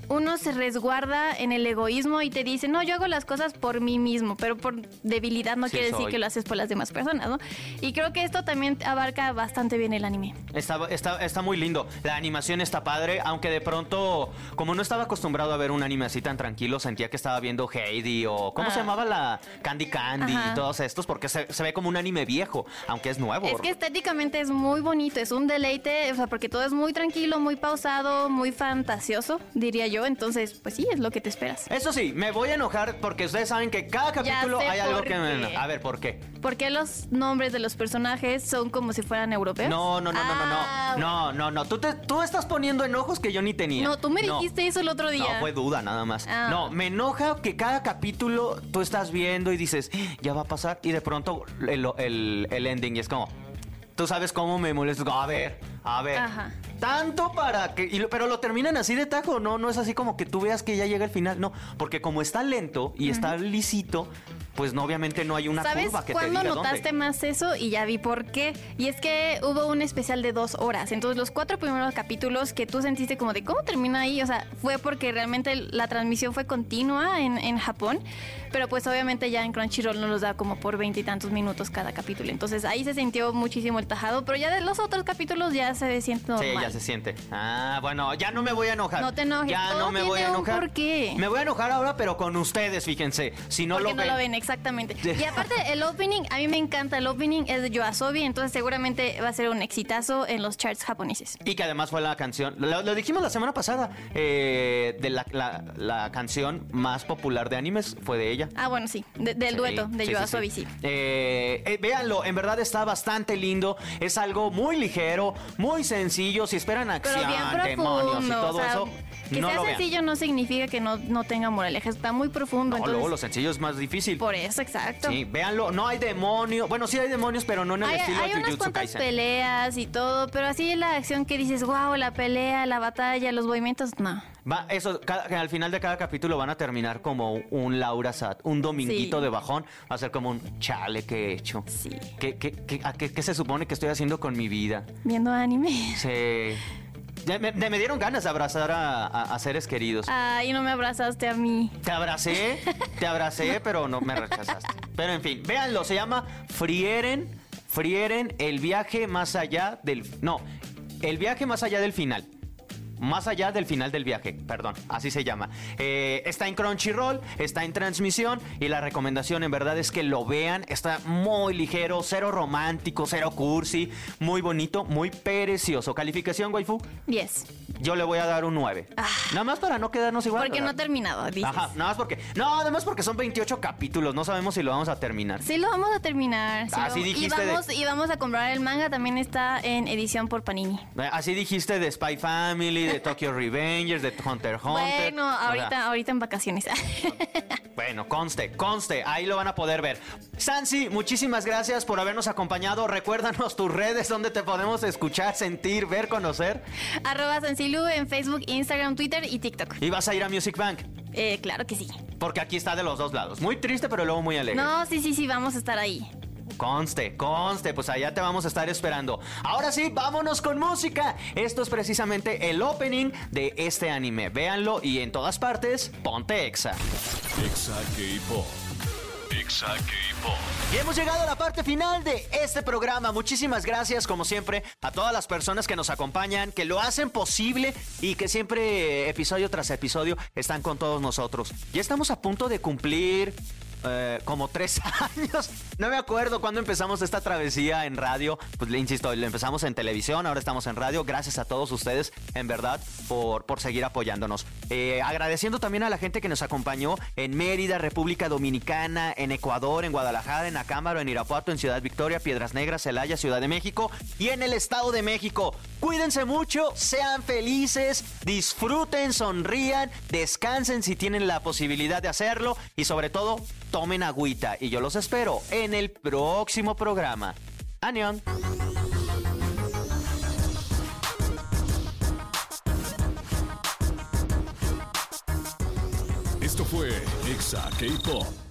uno 0.10 0.38
se 0.38 0.52
resguarda 0.52 1.36
en 1.38 1.52
el 1.52 1.66
egoísmo 1.66 2.22
y 2.22 2.30
te 2.30 2.44
dice, 2.44 2.68
no, 2.68 2.82
yo 2.84 2.96
hago 2.96 3.08
las 3.08 3.26
cosas 3.26 3.54
por 3.54 3.82
mí 3.82 4.00
mismo, 4.00 4.38
pero 4.38 4.58
por 4.58 4.82
debilidad 5.04 5.56
no 5.58 5.68
Sí 5.68 5.72
quiere 5.72 5.88
decir 5.88 6.04
soy. 6.04 6.12
que 6.12 6.18
lo 6.20 6.26
haces 6.26 6.44
por 6.44 6.58
las 6.58 6.70
demás 6.70 6.92
personas, 6.92 7.28
¿no? 7.30 7.38
Y 7.82 7.94
creo 7.94 8.14
que 8.14 8.24
esto 8.24 8.44
también 8.44 8.78
abarca 8.86 9.32
bastante 9.34 9.78
bien 9.78 9.94
el 9.94 10.06
anime. 10.06 10.34
Está, 10.54 10.80
está, 10.90 11.24
está 11.24 11.42
muy 11.42 11.58
lindo. 11.58 11.88
La 12.04 12.16
animación 12.16 12.62
está 12.62 12.84
padre, 12.84 13.20
aunque 13.24 13.50
de 13.50 13.62
pronto, 13.62 14.32
como 14.56 14.76
no 14.76 14.82
estaba 14.82 15.04
acostumbrado 15.04 15.52
a 15.54 15.58
ver 15.58 15.72
un 15.72 15.84
anime 15.84 16.06
así 16.06 16.22
tan 16.22 16.38
tranquilo, 16.38 16.80
sentía 16.80 17.10
que 17.10 17.16
estaba 17.18 17.40
viendo 17.40 17.70
Heidi 17.72 18.26
o. 18.26 18.54
¿Cómo 18.54 18.70
se 18.72 18.78
Ah. 18.78 18.82
llamaba 18.84 19.06
la 19.06 19.40
Candy 19.62 19.88
Candy 19.88 20.34
Ajá. 20.34 20.52
y 20.52 20.56
todos 20.56 20.80
estos? 20.80 21.06
Porque 21.06 21.28
se, 21.30 21.52
se 21.52 21.64
ve 21.64 21.74
como 21.74 21.90
un 21.90 21.98
anime 21.98 22.26
viejo, 22.26 22.66
aunque 22.88 23.10
es 23.10 23.20
nuevo. 23.20 23.46
Es 23.48 23.60
que 23.62 23.70
estéticamente 23.70 24.40
es 24.40 24.50
muy 24.50 24.82
bonito, 24.82 25.20
es 25.20 25.32
un 25.32 25.48
deleite, 25.48 26.12
o 26.12 26.16
sea, 26.16 26.28
porque 26.28 26.48
todo 26.50 26.64
es 26.64 26.72
muy 26.72 26.94
tranquilo, 26.94 27.40
muy 27.40 27.56
pausado, 27.56 28.30
muy 28.30 28.52
fantasioso, 28.52 29.40
diría 29.54 29.88
yo. 29.88 29.97
Entonces, 30.06 30.54
pues 30.62 30.76
sí, 30.76 30.88
es 30.92 31.00
lo 31.00 31.12
que 31.12 31.22
te 31.22 31.30
esperas. 31.30 31.66
Eso 31.70 31.92
sí, 31.94 32.14
me 32.16 32.32
voy 32.32 32.50
a 32.50 32.54
enojar 32.56 32.98
porque 33.02 33.26
ustedes 33.26 33.50
saben 33.50 33.70
que 33.72 33.88
cada 33.88 34.12
capítulo 34.12 34.60
hay 34.60 34.80
algo 34.80 35.02
que 35.02 35.16
me. 35.18 35.50
qué. 35.50 35.56
A 35.58 35.68
ver, 35.68 35.82
¿por 35.82 36.00
qué? 36.00 36.20
¿Por 36.42 36.56
qué 36.56 36.70
los 36.70 37.08
nombres 37.12 37.52
de 37.54 37.60
los 37.60 37.76
personajes 37.76 38.44
son 38.48 38.70
como 38.70 38.94
si 38.94 39.02
fueran 39.02 39.34
europeos? 39.34 39.70
No, 39.70 40.00
no, 40.02 40.12
no, 40.14 40.24
no, 40.24 40.36
no, 40.36 40.42
Ah, 40.60 40.96
no. 40.98 41.32
No, 41.32 41.34
no, 41.34 41.52
no. 41.52 41.66
Tú, 41.66 41.80
te, 41.80 41.94
tú 41.94 42.22
estás 42.22 42.46
poniendo 42.46 42.84
enojos 42.84 43.20
que 43.20 43.32
yo 43.34 43.42
ni 43.42 43.54
tenía. 43.54 43.84
No, 43.84 43.98
tú 43.98 44.10
me 44.10 44.22
dijiste 44.22 44.68
eso 44.68 44.80
el 44.82 44.90
otro 44.90 45.10
día. 45.10 45.24
No, 45.34 45.40
fue 45.40 45.52
duda 45.52 45.82
nada 45.82 46.06
más. 46.06 46.26
Ah. 46.30 46.48
No, 46.50 46.70
me 46.72 46.88
enoja 46.88 47.42
que 47.42 47.56
cada 47.56 47.84
capítulo 47.84 48.62
tú 48.72 48.82
estás 48.82 49.12
viendo 49.12 49.52
y 49.52 49.58
dices, 49.58 49.90
"Ah, 49.94 49.98
ya 50.22 50.34
va 50.34 50.42
a 50.42 50.46
pasar. 50.46 50.80
Y 50.84 50.92
de 50.92 51.02
pronto 51.02 51.44
el, 51.68 51.88
el- 51.98 52.48
el 52.52 52.68
ending 52.68 52.96
y 52.96 53.00
es 53.00 53.10
como, 53.10 53.28
tú 53.96 54.08
sabes 54.08 54.32
cómo 54.34 54.58
me 54.60 54.74
molesta. 54.74 55.04
A 55.24 55.26
ver, 55.28 55.60
a 55.88 56.02
ver. 56.02 56.18
Ajá. 56.18 56.52
Tanto 56.80 57.32
para 57.32 57.74
que. 57.74 57.86
y 57.86 57.98
lo- 57.98 58.10
pero 58.10 58.28
lo 58.28 58.40
terminan 58.40 58.78
así 58.78 58.94
de 58.94 59.06
tajo, 59.08 59.40
¿no? 59.40 59.58
No 59.58 59.70
es 59.70 59.78
así 59.78 59.94
como 59.96 60.16
que 60.16 60.26
tú 60.28 60.42
veas 60.42 60.62
que 60.62 60.78
ya 60.78 60.86
llega 60.86 61.06
el 61.06 61.12
final. 61.12 61.40
No, 61.40 61.52
porque 61.78 62.02
como 62.02 62.22
está 62.22 62.44
lento 62.44 62.94
y 62.98 63.10
está 63.10 63.36
lisito, 63.38 64.08
pues 64.56 64.74
no, 64.74 64.84
obviamente 64.84 65.26
no 65.26 65.36
hay 65.36 65.48
una 65.48 65.64
¿Sabes 65.64 65.86
curva 65.88 66.02
que 66.02 66.08
te 66.08 66.14
cuándo 66.14 66.40
diga 66.42 66.54
notaste 66.54 66.78
dónde. 66.90 66.94
más 66.94 67.24
eso? 67.24 67.56
Y 67.56 67.72
ya 67.72 67.86
vi 67.86 67.98
por 67.98 68.26
qué. 68.26 68.54
Y 68.78 68.90
es 68.90 69.02
que 69.02 69.40
hubo 69.44 69.66
un 69.66 69.82
especial 69.82 70.22
de 70.22 70.34
dos 70.34 70.54
horas. 70.60 70.92
Entonces, 70.92 71.18
los 71.18 71.32
cuatro 71.32 71.58
primeros 71.58 71.96
capítulos 71.96 72.54
que 72.54 72.68
tú 72.68 72.82
sentiste 72.84 73.18
como 73.18 73.34
de 73.34 73.44
cómo 73.44 73.64
termina 73.64 74.02
ahí, 74.02 74.22
o 74.22 74.28
sea, 74.28 74.46
fue 74.62 74.78
porque 74.78 75.12
realmente 75.12 75.56
la 75.56 75.88
transmisión 75.88 76.32
fue 76.36 76.46
continua 76.46 77.22
en, 77.22 77.40
en 77.40 77.58
Japón. 77.58 78.00
Pero 78.52 78.70
pues 78.70 78.88
obviamente 78.88 79.30
ya 79.30 79.44
en 79.44 79.52
Crunchyroll 79.52 80.00
no 80.00 80.08
los 80.08 80.22
da 80.22 80.36
como 80.36 80.56
por 80.58 80.78
veintitantos 80.78 81.32
minutos 81.32 81.70
cada 81.70 81.92
capítulo. 81.92 82.30
Entonces 82.30 82.64
ahí 82.66 82.84
se 82.86 82.94
sintió 82.94 83.34
muchísimo 83.34 83.80
el 83.80 83.88
tajado. 83.88 84.24
Pero 84.26 84.38
ya 84.38 84.54
de 84.54 84.62
los 84.62 84.80
otros 84.80 85.04
capítulos 85.04 85.54
ya 85.54 85.74
se 85.78 86.02
siente 86.02 86.28
normal. 86.28 86.48
Sí, 86.56 86.62
ya 86.62 86.72
se 86.72 86.80
siente. 86.80 87.16
Ah, 87.32 87.80
bueno, 87.82 88.14
ya 88.16 88.32
no 88.32 88.44
me 88.44 88.54
voy 88.54 88.68
a 88.68 88.74
enojar. 88.74 89.02
No 89.02 89.14
te 89.14 89.22
enojes, 89.24 89.50
Ya 89.52 89.70
todo 89.72 89.80
no 89.80 89.92
me 89.92 90.04
voy 90.04 90.22
a 90.22 90.30
un 90.30 90.36
enojar. 90.36 90.60
porqué. 90.60 91.14
Me 91.18 91.28
voy 91.28 91.40
a 91.40 91.42
enojar 91.44 91.72
ahora, 91.72 91.96
pero 91.98 92.18
con 92.18 92.36
ustedes, 92.36 92.86
fíjense. 92.86 93.34
Si 93.50 93.66
no 93.66 93.76
Porque 93.76 93.90
lo 93.92 93.96
no 93.96 94.02
ven. 94.04 94.12
lo 94.12 94.18
ven, 94.18 94.34
exactamente. 94.34 94.96
Y 95.18 95.24
aparte, 95.24 95.56
el 95.72 95.82
opening, 95.84 96.22
a 96.30 96.38
mí 96.38 96.48
me 96.48 96.58
encanta. 96.58 96.98
El 96.98 97.08
opening 97.08 97.44
es 97.48 97.62
de 97.62 97.70
Yoasobi, 97.70 98.24
entonces 98.24 98.52
seguramente 98.52 99.20
va 99.22 99.30
a 99.30 99.34
ser 99.34 99.50
un 99.50 99.62
exitazo 99.62 100.28
en 100.28 100.42
los 100.42 100.58
charts 100.58 100.84
japoneses. 100.84 101.38
Y 101.46 101.56
que 101.56 101.64
además 101.64 101.90
fue 101.90 102.02
la 102.02 102.16
canción, 102.16 102.56
lo, 102.58 102.82
lo 102.82 102.96
dijimos 102.96 103.22
la 103.24 103.30
semana 103.30 103.54
pasada, 103.54 103.92
eh, 104.14 104.98
de 105.00 105.10
la, 105.10 105.26
la- 105.32 105.64
la 105.76 106.12
canción 106.12 106.68
más 106.72 107.06
popular 107.06 107.50
de 107.50 107.56
animes 107.58 107.96
fue 108.04 108.18
de 108.18 108.32
ella. 108.32 108.50
Ah, 108.56 108.68
bueno, 108.68 108.88
sí, 108.88 109.04
de- 109.16 109.34
del 109.34 109.52
Sí, 109.52 109.56
dueto 109.56 109.88
de 109.88 110.06
sí, 110.06 110.12
Yoasobi, 110.12 110.50
sí. 110.50 110.62
sí. 110.62 110.68
Eh, 110.84 111.64
eh, 111.66 111.78
véanlo, 111.82 112.24
en 112.26 112.36
verdad 112.36 112.60
está 112.60 112.86
bastante 112.86 113.36
lindo. 113.36 113.78
Es 114.00 114.18
algo 114.18 114.52
muy 114.52 114.76
ligero, 114.78 115.34
muy 115.58 115.67
sencillo. 115.84 116.48
Si 116.48 116.56
esperan 116.56 116.90
acción, 116.90 117.22
demonios 117.64 118.26
y 118.26 118.30
todo 118.30 118.50
o 118.50 118.60
sea, 118.60 118.70
eso, 118.72 118.90
que 119.30 119.42
no 119.42 119.50
sea 119.50 119.62
vean. 119.62 119.78
sencillo 119.78 120.02
no 120.02 120.16
significa 120.16 120.68
que 120.68 120.80
no, 120.82 120.98
no 120.98 121.24
tenga 121.24 121.50
moraleja. 121.50 121.90
Está 121.90 122.12
muy 122.12 122.30
profundo. 122.30 122.72
No, 122.72 122.78
entonces, 122.78 122.94
luego 122.94 123.10
lo 123.10 123.18
sencillo 123.18 123.50
es 123.52 123.60
más 123.60 123.78
difícil. 123.78 124.18
Por 124.18 124.36
eso, 124.36 124.62
exacto. 124.62 125.10
Sí, 125.10 125.24
véanlo. 125.26 125.72
No 125.72 125.88
hay 125.88 125.98
demonios. 125.98 126.68
Bueno, 126.70 126.88
sí 126.88 126.98
hay 127.00 127.10
demonios, 127.10 127.46
pero 127.46 127.66
no 127.66 127.76
en 127.76 127.84
el 127.84 127.90
Hay, 127.90 128.00
estilo 128.00 128.18
hay 128.22 128.32
unas 128.32 128.44
Jujutsu 128.46 128.58
cuantas 128.60 128.82
Kaisen. 128.84 129.00
peleas 129.02 129.78
y 129.78 129.88
todo, 129.88 130.28
pero 130.30 130.48
así 130.48 130.76
la 130.76 130.96
acción 130.96 131.26
que 131.26 131.38
dices, 131.38 131.64
wow, 131.64 131.96
la 131.96 132.12
pelea, 132.14 132.66
la 132.66 132.80
batalla, 132.80 133.32
los 133.32 133.46
movimientos, 133.46 133.92
no. 134.00 134.22
Va, 134.50 134.66
eso, 134.70 135.02
cada- 135.02 135.24
al 135.42 135.50
final 135.50 135.72
de 135.72 135.80
cada 135.82 135.98
capítulo 135.98 136.38
van 136.38 136.50
a 136.50 136.56
terminar 136.56 137.02
como 137.02 137.34
un 137.52 137.80
Laura 137.80 138.14
Sat, 138.14 138.40
un 138.44 138.62
dominguito 138.62 139.18
Sí. 139.18 139.24
de 139.24 139.30
bajón. 139.30 139.66
Va 139.92 139.96
a 139.96 139.98
ser 139.98 140.10
como 140.12 140.30
un 140.30 140.60
chale 140.60 141.06
que 141.06 141.28
he 141.28 141.34
hecho. 141.34 141.66
Sí. 141.68 141.90
¿Qué, 142.18 142.38
qué, 142.38 142.52
qué- 142.54 142.80
a 142.84 142.94
qué- 142.94 143.12
qué 143.12 143.22
se 143.22 143.34
supone 143.34 143.66
que 143.66 143.74
estoy 143.74 143.90
haciendo 143.90 144.20
con 144.22 144.38
mi 144.38 144.48
vida? 144.48 144.86
Viendo 145.04 145.32
anime. 145.32 145.96
Se... 145.98 146.56
ya 147.28 147.38
Me, 147.40 147.52
me 147.52 147.78
dieron 147.78 148.00
ganas 148.00 148.24
de 148.24 148.30
abrazar 148.30 148.72
a, 148.72 149.06
a- 149.08 149.36
a 149.36 149.40
seres 149.40 149.68
queridos. 149.68 150.08
Ay, 150.10 150.54
no 150.54 150.62
me 150.64 150.72
abrazaste 150.72 151.28
a 151.28 151.34
mí. 151.34 151.72
Te 151.84 151.92
abracé, 151.92 152.60
te 153.00 153.06
abracé, 153.06 153.60
pero 153.64 153.88
no 153.88 154.02
me 154.02 154.16
rechazaste. 154.16 154.68
Pero 154.96 155.14
en 155.14 155.22
fin, 155.22 155.44
véanlo, 155.46 155.84
se 155.84 155.96
llama 155.96 156.26
Frieren, 156.50 157.30
Frieren, 157.68 158.34
el 158.40 158.60
viaje 158.60 159.08
más 159.08 159.36
allá 159.36 159.80
del... 159.84 160.04
No, 160.22 160.40
el 161.02 161.18
viaje 161.18 161.46
más 161.46 161.62
allá 161.64 161.80
del 161.80 161.94
final. 161.94 162.26
Más 163.00 163.28
allá 163.28 163.52
del 163.52 163.66
final 163.66 163.92
del 163.92 164.04
viaje, 164.04 164.34
perdón, 164.34 164.76
así 164.90 165.12
se 165.12 165.24
llama. 165.24 165.50
Eh, 165.78 166.24
está 166.26 166.48
en 166.48 166.56
Crunchyroll, 166.56 167.22
está 167.38 167.64
en 167.64 167.74
transmisión 167.74 168.40
y 168.60 168.68
la 168.68 168.82
recomendación 168.82 169.44
en 169.44 169.52
verdad 169.52 169.78
es 169.78 169.92
que 169.92 170.04
lo 170.04 170.26
vean. 170.26 170.66
Está 170.68 171.00
muy 171.06 171.54
ligero, 171.54 172.02
cero 172.04 172.32
romántico, 172.32 173.06
cero 173.06 173.32
cursi, 173.32 173.92
muy 174.20 174.42
bonito, 174.42 174.84
muy 174.84 175.10
precioso. 175.12 175.94
Calificación, 175.94 176.54
waifu, 176.54 176.80
10. 177.08 177.46
yo 177.82 177.96
le 177.96 178.04
voy 178.04 178.20
a 178.20 178.26
dar 178.26 178.46
un 178.46 178.56
9. 178.56 178.88
Nada 179.32 179.44
más 179.44 179.60
para 179.60 179.78
no 179.78 179.92
quedarnos 179.92 180.26
igual. 180.26 180.44
Ah. 180.44 180.46
Porque 180.48 180.62
no 180.62 180.70
ha 180.70 180.74
terminado, 180.76 181.26
dices. 181.28 181.44
Ajá, 181.46 181.70
nada 181.76 181.90
más 181.92 181.98
porque. 181.98 182.18
No, 182.36 182.60
además 182.60 182.84
porque 182.86 183.04
son 183.04 183.18
28 183.18 183.60
capítulos. 183.62 184.16
No 184.16 184.24
sabemos 184.26 184.56
si 184.56 184.64
lo 184.64 184.72
vamos 184.72 184.90
a 184.90 185.00
terminar. 185.00 185.42
Sí, 185.44 185.58
lo 185.58 185.70
vamos 185.70 185.90
a 185.96 186.00
terminar. 186.00 186.68
sí 186.70 186.76
Ah, 186.76 186.88
lo 186.88 186.94
sí 186.94 187.00
vamos- 187.02 187.16
dijiste 187.16 187.36
y 187.36 187.46
de- 187.46 187.52
vamos, 187.52 187.70
y 187.74 187.86
vamos 187.86 188.10
a 188.10 188.18
comprar 188.18 188.52
el 188.52 188.60
manga, 188.60 188.90
también 188.90 189.18
está 189.18 189.60
en 189.62 189.88
edición 189.88 190.28
por 190.28 190.44
Panini. 190.44 190.80
Eh, 190.98 191.10
Así 191.12 191.34
dijiste 191.34 191.80
de 191.80 191.92
Spy 191.92 192.18
Family, 192.18 192.87
de 192.94 193.00
Tokyo 193.00 193.34
Revengers, 193.34 194.02
de 194.02 194.10
Hunter 194.10 194.56
Hunter. 194.56 194.60
Bueno, 194.62 195.28
O 195.28 195.32
sea, 195.32 195.48
ahorita, 195.48 195.86
ahorita 195.88 196.12
en 196.12 196.20
vacaciones. 196.20 196.66
bueno, 197.76 198.08
conste, 198.08 198.52
conste. 198.52 199.04
Ahí 199.06 199.26
lo 199.26 199.36
van 199.36 199.48
a 199.48 199.56
poder 199.56 199.82
ver. 199.82 200.00
Sansi, 200.38 200.90
muchísimas 200.90 201.46
gracias 201.46 201.86
por 201.86 202.00
habernos 202.00 202.28
acompañado. 202.28 202.88
Recuérdanos 202.88 203.56
tus 203.56 203.72
redes 203.72 204.10
donde 204.10 204.32
te 204.32 204.44
podemos 204.44 204.84
escuchar, 204.84 205.36
sentir, 205.36 205.86
ver, 205.86 206.08
conocer. 206.08 206.64
Arroba 207.04 207.42
Sansilu 207.42 207.86
en 207.88 208.08
Facebook, 208.08 208.42
Instagram, 208.48 208.96
Twitter 208.96 209.24
y 209.30 209.40
TikTok. 209.40 209.76
Y 209.82 209.90
vas 209.90 210.08
a 210.08 210.16
ir 210.16 210.24
a 210.24 210.30
Music 210.30 210.58
Bank. 210.58 210.80
Eh, 211.14 211.40
claro 211.42 211.66
que 211.66 211.76
sí. 211.76 211.88
Porque 212.20 212.42
aquí 212.42 212.58
está 212.58 212.76
de 212.76 212.84
los 212.84 212.98
dos 212.98 213.14
lados. 213.14 213.42
Muy 213.42 213.58
triste, 213.58 213.90
pero 213.90 214.06
luego 214.06 214.22
muy 214.22 214.38
alegre. 214.38 214.62
No, 214.62 214.86
sí, 214.86 215.02
sí, 215.02 215.14
sí, 215.14 215.28
vamos 215.28 215.56
a 215.56 215.58
estar 215.58 215.78
ahí. 215.78 216.08
Conste, 216.58 217.16
conste, 217.16 217.74
pues 217.74 217.90
allá 217.90 218.14
te 218.14 218.22
vamos 218.22 218.46
a 218.46 218.48
estar 218.48 218.68
esperando. 218.70 219.20
Ahora 219.44 219.72
sí, 219.72 219.90
vámonos 219.94 220.42
con 220.42 220.60
música. 220.60 221.16
Esto 221.36 221.62
es 221.62 221.70
precisamente 221.70 222.50
el 222.50 222.62
opening 222.62 223.12
de 223.32 223.54
este 223.58 223.90
anime. 223.90 224.30
Véanlo 224.30 224.80
y 224.84 225.00
en 225.00 225.12
todas 225.12 225.40
partes, 225.40 225.92
ponte 226.04 226.48
exa. 226.48 226.74
Exa. 227.46 227.78
Y 230.74 230.78
hemos 230.78 230.96
llegado 230.96 231.22
a 231.22 231.26
la 231.26 231.36
parte 231.36 231.64
final 231.64 232.04
de 232.04 232.28
este 232.32 232.62
programa. 232.64 233.12
Muchísimas 233.12 233.66
gracias, 233.66 234.06
como 234.08 234.26
siempre, 234.26 234.64
a 234.82 234.92
todas 234.92 235.14
las 235.14 235.28
personas 235.28 235.68
que 235.68 235.76
nos 235.76 235.90
acompañan, 235.90 236.52
que 236.52 236.66
lo 236.66 236.80
hacen 236.82 237.10
posible 237.10 237.74
y 238.02 238.16
que 238.16 238.28
siempre, 238.28 239.10
episodio 239.10 239.50
tras 239.50 239.70
episodio, 239.70 240.18
están 240.36 240.62
con 240.62 240.78
todos 240.78 241.02
nosotros. 241.02 241.54
Ya 241.72 241.82
estamos 241.82 242.12
a 242.12 242.22
punto 242.22 242.50
de 242.50 242.60
cumplir 242.60 243.34
eh, 243.84 244.20
como 244.26 244.48
tres 244.48 244.82
años. 245.18 245.50
No 245.78 245.90
me 245.90 245.98
acuerdo 245.98 246.42
cuándo 246.42 246.60
empezamos 246.60 247.02
esta 247.02 247.22
travesía 247.22 247.86
en 247.86 247.98
radio. 247.98 248.40
Pues 248.58 248.70
le 248.72 248.80
insisto, 248.80 249.16
lo 249.16 249.26
empezamos 249.26 249.64
en 249.64 249.76
televisión, 249.76 250.26
ahora 250.26 250.40
estamos 250.40 250.68
en 250.68 250.76
radio. 250.76 251.04
Gracias 251.04 251.38
a 251.38 251.46
todos 251.46 251.72
ustedes, 251.72 252.14
en 252.34 252.48
verdad, 252.48 252.80
por, 253.08 253.46
por 253.46 253.60
seguir 253.60 253.86
apoyándonos. 253.86 254.46
Eh, 254.70 255.02
agradeciendo 255.02 255.60
también 255.60 255.84
a 255.84 255.90
la 255.90 255.98
gente 255.98 256.22
que 256.22 256.30
nos 256.30 256.42
acompañó 256.42 256.96
en 257.16 257.36
Mérida, 257.36 257.78
República 257.78 258.30
Dominicana, 258.30 259.14
en 259.16 259.32
Ecuador, 259.32 259.86
en 259.86 259.92
Guadalajara, 259.92 260.48
en 260.48 260.58
Acámbaro, 260.58 261.00
en 261.00 261.10
Irapuato, 261.10 261.52
en 261.52 261.58
Ciudad 261.58 261.82
Victoria, 261.82 262.20
Piedras 262.20 262.54
Negras, 262.54 262.84
Celaya, 262.84 263.18
Ciudad 263.18 263.42
de 263.42 263.48
México 263.48 263.92
y 264.20 264.30
en 264.30 264.42
el 264.42 264.54
Estado 264.54 264.92
de 264.92 265.02
México. 265.02 265.56
Cuídense 265.80 266.26
mucho, 266.26 266.72
sean 266.76 267.24
felices, 267.24 268.04
disfruten, 268.26 269.14
sonrían, 269.14 269.92
descansen 270.10 270.84
si 270.84 270.96
tienen 270.96 271.28
la 271.28 271.42
posibilidad 271.42 272.02
de 272.02 272.08
hacerlo 272.08 272.58
y 272.76 272.86
sobre 272.86 273.10
todo, 273.10 273.38
tomen 273.72 274.04
agüita. 274.04 274.58
Y 274.60 274.70
yo 274.70 274.82
los 274.82 274.96
espero 274.96 275.42
en 275.52 275.74
el 275.74 275.92
próximo 275.92 276.76
programa. 276.76 277.36
¡Anión! 277.82 278.22
Esto 286.42 286.64
fue 286.66 286.90
Exa 287.30 287.70
K-Pop. 287.78 288.47